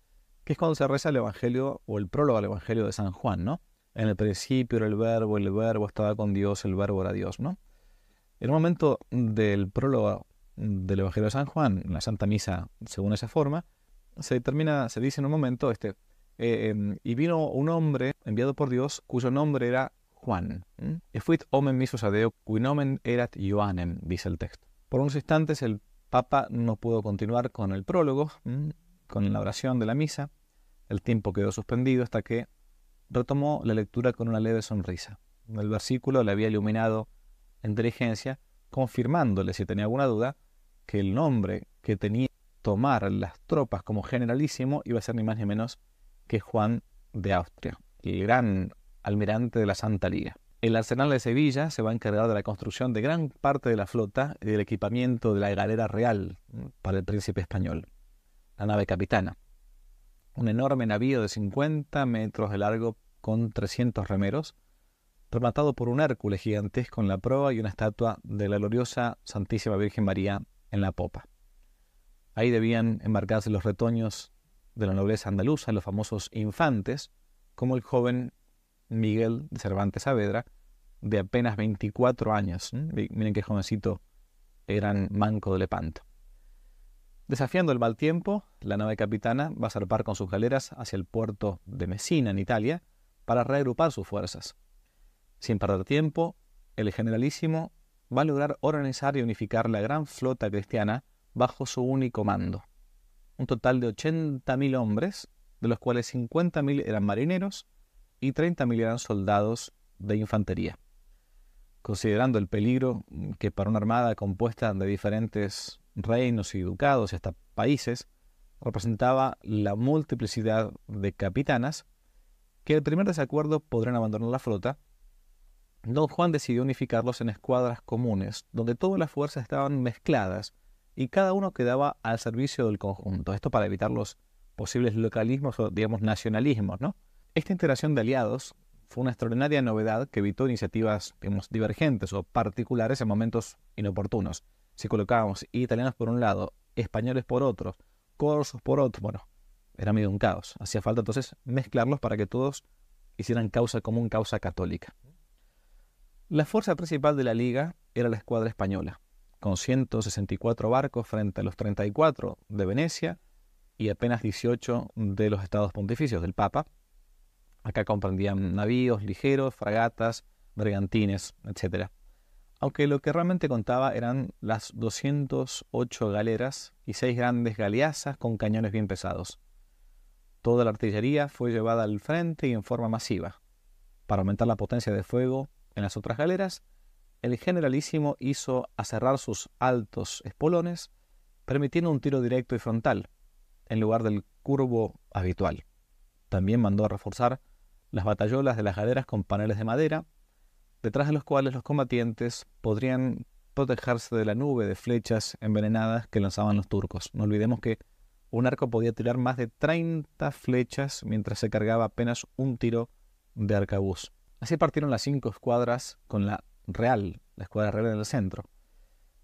que 0.44 0.52
es 0.52 0.58
cuando 0.58 0.74
se 0.74 0.86
reza 0.86 1.08
el 1.08 1.16
Evangelio 1.16 1.82
o 1.86 1.98
el 1.98 2.08
prólogo 2.08 2.38
al 2.38 2.44
Evangelio 2.44 2.86
de 2.86 2.92
San 2.92 3.12
Juan, 3.12 3.44
¿no? 3.44 3.60
En 3.94 4.08
el 4.08 4.16
principio 4.16 4.78
era 4.78 4.86
el 4.86 4.96
verbo, 4.96 5.38
el 5.38 5.50
verbo 5.52 5.86
estaba 5.86 6.14
con 6.16 6.34
Dios, 6.34 6.64
el 6.64 6.74
verbo 6.74 7.02
era 7.02 7.12
Dios, 7.12 7.38
¿no? 7.38 7.58
En 8.40 8.50
un 8.50 8.56
momento 8.56 8.98
del 9.10 9.70
prólogo 9.70 10.26
del 10.56 11.00
Evangelio 11.00 11.26
de 11.26 11.30
San 11.30 11.46
Juan, 11.46 11.82
en 11.84 11.92
la 11.92 12.00
Santa 12.00 12.26
Misa, 12.26 12.68
según 12.86 13.12
esa 13.12 13.28
forma, 13.28 13.64
se 14.18 14.34
determina, 14.34 14.88
se 14.88 15.00
dice 15.00 15.20
en 15.20 15.26
un 15.26 15.30
momento, 15.30 15.70
este, 15.70 15.94
eh, 16.38 16.68
em, 16.68 16.98
y 17.02 17.14
vino 17.14 17.46
un 17.48 17.68
hombre 17.68 18.14
enviado 18.24 18.54
por 18.54 18.68
Dios 18.68 19.02
cuyo 19.06 19.30
nombre 19.30 19.68
era 19.68 19.92
Juan. 20.24 20.64
E 21.12 21.20
fuit 21.20 21.44
omen 21.50 21.76
misus 21.76 22.02
adeo, 22.02 22.32
qui 22.44 22.60
nomen 22.60 23.00
erat 23.04 23.36
Johannem, 23.36 23.98
dice 24.00 24.28
el 24.28 24.38
texto. 24.38 24.66
Por 24.88 25.00
unos 25.00 25.14
instantes 25.16 25.60
el 25.62 25.82
Papa 26.08 26.46
no 26.50 26.76
pudo 26.76 27.02
continuar 27.02 27.50
con 27.50 27.72
el 27.72 27.84
prólogo, 27.84 28.30
con 29.06 29.32
la 29.32 29.40
oración 29.40 29.78
de 29.78 29.86
la 29.86 29.94
misa. 29.94 30.30
El 30.88 31.02
tiempo 31.02 31.32
quedó 31.32 31.52
suspendido 31.52 32.02
hasta 32.02 32.22
que 32.22 32.46
retomó 33.10 33.60
la 33.64 33.74
lectura 33.74 34.12
con 34.12 34.28
una 34.28 34.40
leve 34.40 34.62
sonrisa. 34.62 35.20
El 35.48 35.68
versículo 35.68 36.22
le 36.22 36.32
había 36.32 36.48
iluminado 36.48 37.08
inteligencia, 37.62 38.40
confirmándole, 38.70 39.52
si 39.52 39.66
tenía 39.66 39.84
alguna 39.84 40.06
duda, 40.06 40.36
que 40.86 41.00
el 41.00 41.14
nombre 41.14 41.68
que 41.82 41.96
tenía 41.96 42.28
tomar 42.62 43.12
las 43.12 43.38
tropas 43.40 43.82
como 43.82 44.02
generalísimo 44.02 44.80
iba 44.86 44.98
a 44.98 45.02
ser 45.02 45.16
ni 45.16 45.22
más 45.22 45.36
ni 45.36 45.44
menos 45.44 45.78
que 46.26 46.40
Juan 46.40 46.82
de 47.12 47.34
Austria, 47.34 47.78
el 48.02 48.22
gran 48.22 48.72
almirante 49.04 49.60
de 49.60 49.66
la 49.66 49.76
Santa 49.76 50.08
Liga. 50.08 50.36
El 50.60 50.76
arsenal 50.76 51.10
de 51.10 51.20
Sevilla 51.20 51.70
se 51.70 51.82
va 51.82 51.90
a 51.90 51.92
encargar 51.92 52.26
de 52.26 52.34
la 52.34 52.42
construcción 52.42 52.92
de 52.94 53.02
gran 53.02 53.28
parte 53.28 53.68
de 53.68 53.76
la 53.76 53.86
flota 53.86 54.36
y 54.40 54.46
del 54.46 54.60
equipamiento 54.60 55.34
de 55.34 55.40
la 55.40 55.54
galera 55.54 55.86
real 55.86 56.38
para 56.80 56.98
el 56.98 57.04
príncipe 57.04 57.42
español, 57.42 57.86
la 58.56 58.66
nave 58.66 58.86
capitana. 58.86 59.36
Un 60.34 60.48
enorme 60.48 60.86
navío 60.86 61.20
de 61.20 61.28
50 61.28 62.06
metros 62.06 62.50
de 62.50 62.58
largo 62.58 62.96
con 63.20 63.52
300 63.52 64.08
remeros, 64.08 64.56
rematado 65.30 65.74
por 65.74 65.88
un 65.88 66.00
Hércules 66.00 66.40
gigantesco 66.40 67.02
en 67.02 67.08
la 67.08 67.18
proa 67.18 67.52
y 67.52 67.60
una 67.60 67.68
estatua 67.68 68.18
de 68.22 68.48
la 68.48 68.56
gloriosa 68.56 69.18
Santísima 69.24 69.76
Virgen 69.76 70.04
María 70.04 70.42
en 70.70 70.80
la 70.80 70.92
popa. 70.92 71.28
Ahí 72.34 72.50
debían 72.50 73.00
embarcarse 73.04 73.50
los 73.50 73.64
retoños 73.64 74.32
de 74.74 74.86
la 74.86 74.94
nobleza 74.94 75.28
andaluza, 75.28 75.72
los 75.72 75.84
famosos 75.84 76.30
infantes, 76.32 77.10
como 77.54 77.76
el 77.76 77.82
joven 77.82 78.32
Miguel 78.88 79.46
de 79.50 79.60
Cervantes 79.60 80.04
Saavedra, 80.04 80.44
de 81.00 81.18
apenas 81.18 81.56
24 81.56 82.34
años. 82.34 82.72
Miren 82.72 83.34
qué 83.34 83.42
jovencito 83.42 84.00
eran 84.66 85.08
Manco 85.10 85.52
de 85.52 85.58
Lepanto. 85.58 86.02
Desafiando 87.26 87.72
el 87.72 87.78
mal 87.78 87.96
tiempo, 87.96 88.44
la 88.60 88.76
nave 88.76 88.96
capitana 88.96 89.50
va 89.50 89.68
a 89.68 89.70
zarpar 89.70 90.04
con 90.04 90.14
sus 90.14 90.30
galeras 90.30 90.72
hacia 90.76 90.96
el 90.96 91.04
puerto 91.04 91.60
de 91.64 91.86
Messina, 91.86 92.30
en 92.30 92.38
Italia, 92.38 92.82
para 93.24 93.44
reagrupar 93.44 93.92
sus 93.92 94.06
fuerzas. 94.06 94.56
Sin 95.38 95.58
perder 95.58 95.84
tiempo, 95.84 96.36
el 96.76 96.92
generalísimo 96.92 97.72
va 98.14 98.22
a 98.22 98.26
lograr 98.26 98.58
organizar 98.60 99.16
y 99.16 99.22
unificar 99.22 99.70
la 99.70 99.80
gran 99.80 100.06
flota 100.06 100.50
cristiana 100.50 101.04
bajo 101.32 101.66
su 101.66 101.82
único 101.82 102.24
mando. 102.24 102.62
Un 103.36 103.46
total 103.46 103.80
de 103.80 103.88
80.000 103.88 104.76
hombres, 104.76 105.28
de 105.60 105.68
los 105.68 105.78
cuales 105.78 106.14
50.000 106.14 106.82
eran 106.86 107.04
marineros 107.04 107.66
y 108.24 108.32
30.000 108.32 108.80
eran 108.80 108.98
soldados 108.98 109.74
de 109.98 110.16
infantería. 110.16 110.78
Considerando 111.82 112.38
el 112.38 112.48
peligro 112.48 113.04
que 113.38 113.50
para 113.50 113.68
una 113.68 113.76
armada 113.78 114.14
compuesta 114.14 114.72
de 114.72 114.86
diferentes 114.86 115.78
reinos 115.94 116.54
y 116.54 116.60
ducados 116.60 117.12
y 117.12 117.16
hasta 117.16 117.34
países 117.54 118.08
representaba 118.62 119.36
la 119.42 119.74
multiplicidad 119.74 120.72
de 120.86 121.12
capitanas, 121.12 121.84
que 122.64 122.74
el 122.74 122.82
primer 122.82 123.06
desacuerdo 123.06 123.60
podrían 123.60 123.96
abandonar 123.96 124.30
la 124.30 124.38
flota, 124.38 124.78
don 125.82 126.08
Juan 126.08 126.32
decidió 126.32 126.62
unificarlos 126.62 127.20
en 127.20 127.28
escuadras 127.28 127.82
comunes, 127.82 128.46
donde 128.52 128.74
todas 128.74 128.98
las 128.98 129.10
fuerzas 129.10 129.42
estaban 129.42 129.82
mezcladas 129.82 130.54
y 130.96 131.08
cada 131.08 131.34
uno 131.34 131.52
quedaba 131.52 131.98
al 132.02 132.18
servicio 132.18 132.66
del 132.68 132.78
conjunto. 132.78 133.34
Esto 133.34 133.50
para 133.50 133.66
evitar 133.66 133.90
los 133.90 134.16
posibles 134.56 134.94
localismos 134.94 135.60
o, 135.60 135.68
digamos, 135.68 136.00
nacionalismos, 136.00 136.80
¿no? 136.80 136.96
Esta 137.36 137.52
integración 137.52 137.96
de 137.96 138.02
aliados 138.02 138.54
fue 138.88 139.02
una 139.02 139.10
extraordinaria 139.10 139.60
novedad 139.60 140.08
que 140.08 140.20
evitó 140.20 140.46
iniciativas 140.46 141.16
divergentes 141.50 142.12
o 142.12 142.22
particulares 142.22 143.00
en 143.00 143.08
momentos 143.08 143.56
inoportunos. 143.74 144.44
Si 144.76 144.86
colocábamos 144.86 145.44
italianos 145.50 145.96
por 145.96 146.08
un 146.08 146.20
lado, 146.20 146.52
españoles 146.76 147.24
por 147.24 147.42
otro, 147.42 147.74
corsos 148.16 148.62
por 148.62 148.78
otro, 148.78 149.02
bueno, 149.02 149.26
era 149.76 149.92
medio 149.92 150.10
un 150.10 150.18
caos. 150.18 150.54
Hacía 150.60 150.80
falta 150.80 151.00
entonces 151.00 151.34
mezclarlos 151.42 151.98
para 151.98 152.16
que 152.16 152.28
todos 152.28 152.62
hicieran 153.16 153.48
causa 153.48 153.80
común, 153.80 154.08
causa 154.08 154.38
católica. 154.38 154.94
La 156.28 156.44
fuerza 156.44 156.76
principal 156.76 157.16
de 157.16 157.24
la 157.24 157.34
liga 157.34 157.74
era 157.94 158.08
la 158.08 158.16
escuadra 158.16 158.48
española, 158.48 159.00
con 159.40 159.56
164 159.56 160.70
barcos 160.70 161.08
frente 161.08 161.40
a 161.40 161.44
los 161.44 161.56
34 161.56 162.38
de 162.48 162.64
Venecia 162.64 163.18
y 163.76 163.88
apenas 163.88 164.22
18 164.22 164.92
de 164.94 165.30
los 165.30 165.42
estados 165.42 165.72
pontificios 165.72 166.22
del 166.22 166.32
Papa, 166.32 166.68
Acá 167.64 167.84
comprendían 167.84 168.54
navíos 168.54 169.02
ligeros, 169.02 169.54
fragatas, 169.54 170.24
bergantines, 170.54 171.34
etc. 171.44 171.88
aunque 172.60 172.86
lo 172.86 173.00
que 173.00 173.12
realmente 173.12 173.48
contaba 173.48 173.94
eran 173.94 174.30
las 174.40 174.70
208 174.74 176.10
galeras 176.10 176.74
y 176.84 176.92
seis 176.92 177.16
grandes 177.16 177.56
galeazas 177.56 178.16
con 178.18 178.36
cañones 178.36 178.70
bien 178.70 178.86
pesados. 178.86 179.40
Toda 180.42 180.64
la 180.64 180.70
artillería 180.70 181.28
fue 181.28 181.52
llevada 181.52 181.84
al 181.84 182.00
frente 182.00 182.46
y 182.48 182.52
en 182.52 182.64
forma 182.64 182.90
masiva. 182.90 183.40
Para 184.06 184.20
aumentar 184.20 184.46
la 184.46 184.56
potencia 184.56 184.92
de 184.92 185.02
fuego 185.02 185.48
en 185.74 185.82
las 185.82 185.96
otras 185.96 186.18
galeras, 186.18 186.62
el 187.22 187.38
generalísimo 187.38 188.16
hizo 188.18 188.68
aserrar 188.76 189.16
sus 189.16 189.48
altos 189.58 190.20
espolones, 190.26 190.90
permitiendo 191.46 191.90
un 191.90 192.00
tiro 192.00 192.20
directo 192.20 192.54
y 192.54 192.58
frontal, 192.58 193.08
en 193.66 193.80
lugar 193.80 194.02
del 194.02 194.24
curvo 194.42 195.00
habitual. 195.10 195.64
También 196.28 196.60
mandó 196.60 196.84
a 196.84 196.88
reforzar 196.88 197.40
las 197.94 198.04
batallolas 198.04 198.56
de 198.56 198.64
las 198.64 198.74
galeras 198.74 199.06
con 199.06 199.22
paneles 199.22 199.56
de 199.56 199.64
madera, 199.64 200.04
detrás 200.82 201.06
de 201.06 201.12
los 201.12 201.22
cuales 201.22 201.54
los 201.54 201.62
combatientes 201.62 202.44
podrían 202.60 203.24
protegerse 203.54 204.16
de 204.16 204.24
la 204.24 204.34
nube 204.34 204.66
de 204.66 204.74
flechas 204.74 205.36
envenenadas 205.40 206.08
que 206.08 206.18
lanzaban 206.18 206.56
los 206.56 206.66
turcos. 206.66 207.10
No 207.12 207.22
olvidemos 207.22 207.60
que 207.60 207.78
un 208.30 208.48
arco 208.48 208.68
podía 208.68 208.92
tirar 208.92 209.16
más 209.16 209.36
de 209.36 209.46
30 209.46 210.32
flechas 210.32 211.04
mientras 211.04 211.38
se 211.38 211.50
cargaba 211.50 211.84
apenas 211.84 212.26
un 212.34 212.58
tiro 212.58 212.90
de 213.36 213.54
arcabuz. 213.54 214.12
Así 214.40 214.56
partieron 214.56 214.90
las 214.90 215.02
cinco 215.02 215.28
escuadras 215.28 215.98
con 216.08 216.26
la 216.26 216.42
Real, 216.66 217.20
la 217.36 217.44
escuadra 217.44 217.70
real 217.70 217.92
en 217.92 217.98
el 217.98 218.06
centro. 218.06 218.42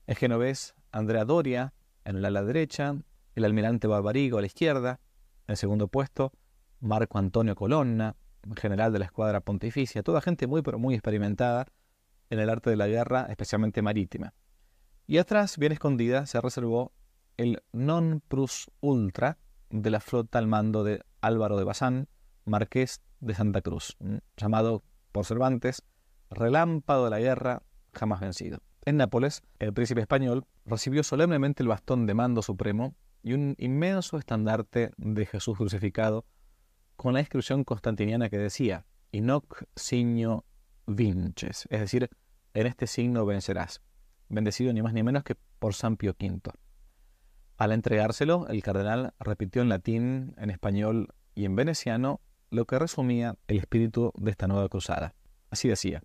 El 0.06 0.14
genovés 0.14 0.74
Andrea 0.92 1.24
Doria 1.24 1.72
en 2.04 2.16
el 2.16 2.24
ala 2.24 2.44
derecha, 2.44 2.94
el 3.34 3.44
almirante 3.44 3.88
Barbarigo 3.88 4.38
a 4.38 4.42
la 4.42 4.46
izquierda, 4.46 5.00
en 5.46 5.52
el 5.52 5.56
segundo 5.56 5.88
puesto 5.88 6.32
Marco 6.80 7.18
Antonio 7.18 7.54
Colonna, 7.54 8.14
general 8.56 8.92
de 8.92 8.98
la 8.98 9.04
escuadra 9.06 9.40
pontificia, 9.40 10.02
toda 10.02 10.20
gente 10.20 10.46
muy 10.46 10.62
pero 10.62 10.78
muy 10.78 10.94
experimentada 10.94 11.66
en 12.30 12.38
el 12.38 12.48
arte 12.48 12.70
de 12.70 12.76
la 12.76 12.86
guerra, 12.86 13.26
especialmente 13.28 13.82
marítima. 13.82 14.34
Y 15.06 15.18
atrás, 15.18 15.58
bien 15.58 15.72
escondida, 15.72 16.26
se 16.26 16.40
reservó 16.40 16.92
el 17.36 17.62
non 17.72 18.22
plus 18.26 18.70
ultra 18.80 19.38
de 19.70 19.90
la 19.90 20.00
flota 20.00 20.38
al 20.38 20.46
mando 20.46 20.84
de 20.84 21.02
Álvaro 21.20 21.56
de 21.56 21.64
Bazán, 21.64 22.08
marqués 22.44 23.02
de 23.20 23.34
Santa 23.34 23.60
Cruz, 23.60 23.96
llamado 24.36 24.82
por 25.12 25.24
Cervantes 25.24 25.82
relámpago 26.30 27.04
de 27.04 27.10
la 27.10 27.18
guerra 27.18 27.62
jamás 27.92 28.20
vencido. 28.20 28.60
En 28.84 28.96
Nápoles, 28.96 29.42
el 29.58 29.72
príncipe 29.72 30.00
español 30.00 30.46
recibió 30.64 31.02
solemnemente 31.02 31.62
el 31.62 31.68
bastón 31.68 32.06
de 32.06 32.14
mando 32.14 32.42
supremo 32.42 32.94
y 33.22 33.34
un 33.34 33.54
inmenso 33.58 34.16
estandarte 34.16 34.92
de 34.96 35.26
Jesús 35.26 35.58
crucificado 35.58 36.24
con 37.00 37.14
la 37.14 37.20
inscripción 37.20 37.64
constantiniana 37.64 38.28
que 38.28 38.36
decía 38.36 38.84
Inoc 39.10 39.64
signo 39.74 40.44
vinces, 40.86 41.66
es 41.70 41.80
decir, 41.80 42.10
en 42.52 42.66
este 42.66 42.86
signo 42.86 43.24
vencerás, 43.24 43.80
bendecido 44.28 44.70
ni 44.74 44.82
más 44.82 44.92
ni 44.92 45.02
menos 45.02 45.24
que 45.24 45.34
por 45.58 45.72
San 45.72 45.96
Pío 45.96 46.14
V. 46.20 46.52
Al 47.56 47.72
entregárselo, 47.72 48.48
el 48.48 48.62
cardenal 48.62 49.14
repitió 49.18 49.62
en 49.62 49.70
latín, 49.70 50.34
en 50.36 50.50
español 50.50 51.14
y 51.34 51.46
en 51.46 51.56
veneciano 51.56 52.20
lo 52.50 52.66
que 52.66 52.78
resumía 52.78 53.34
el 53.48 53.60
espíritu 53.60 54.12
de 54.18 54.32
esta 54.32 54.46
nueva 54.46 54.68
cruzada. 54.68 55.14
Así 55.48 55.68
decía, 55.68 56.02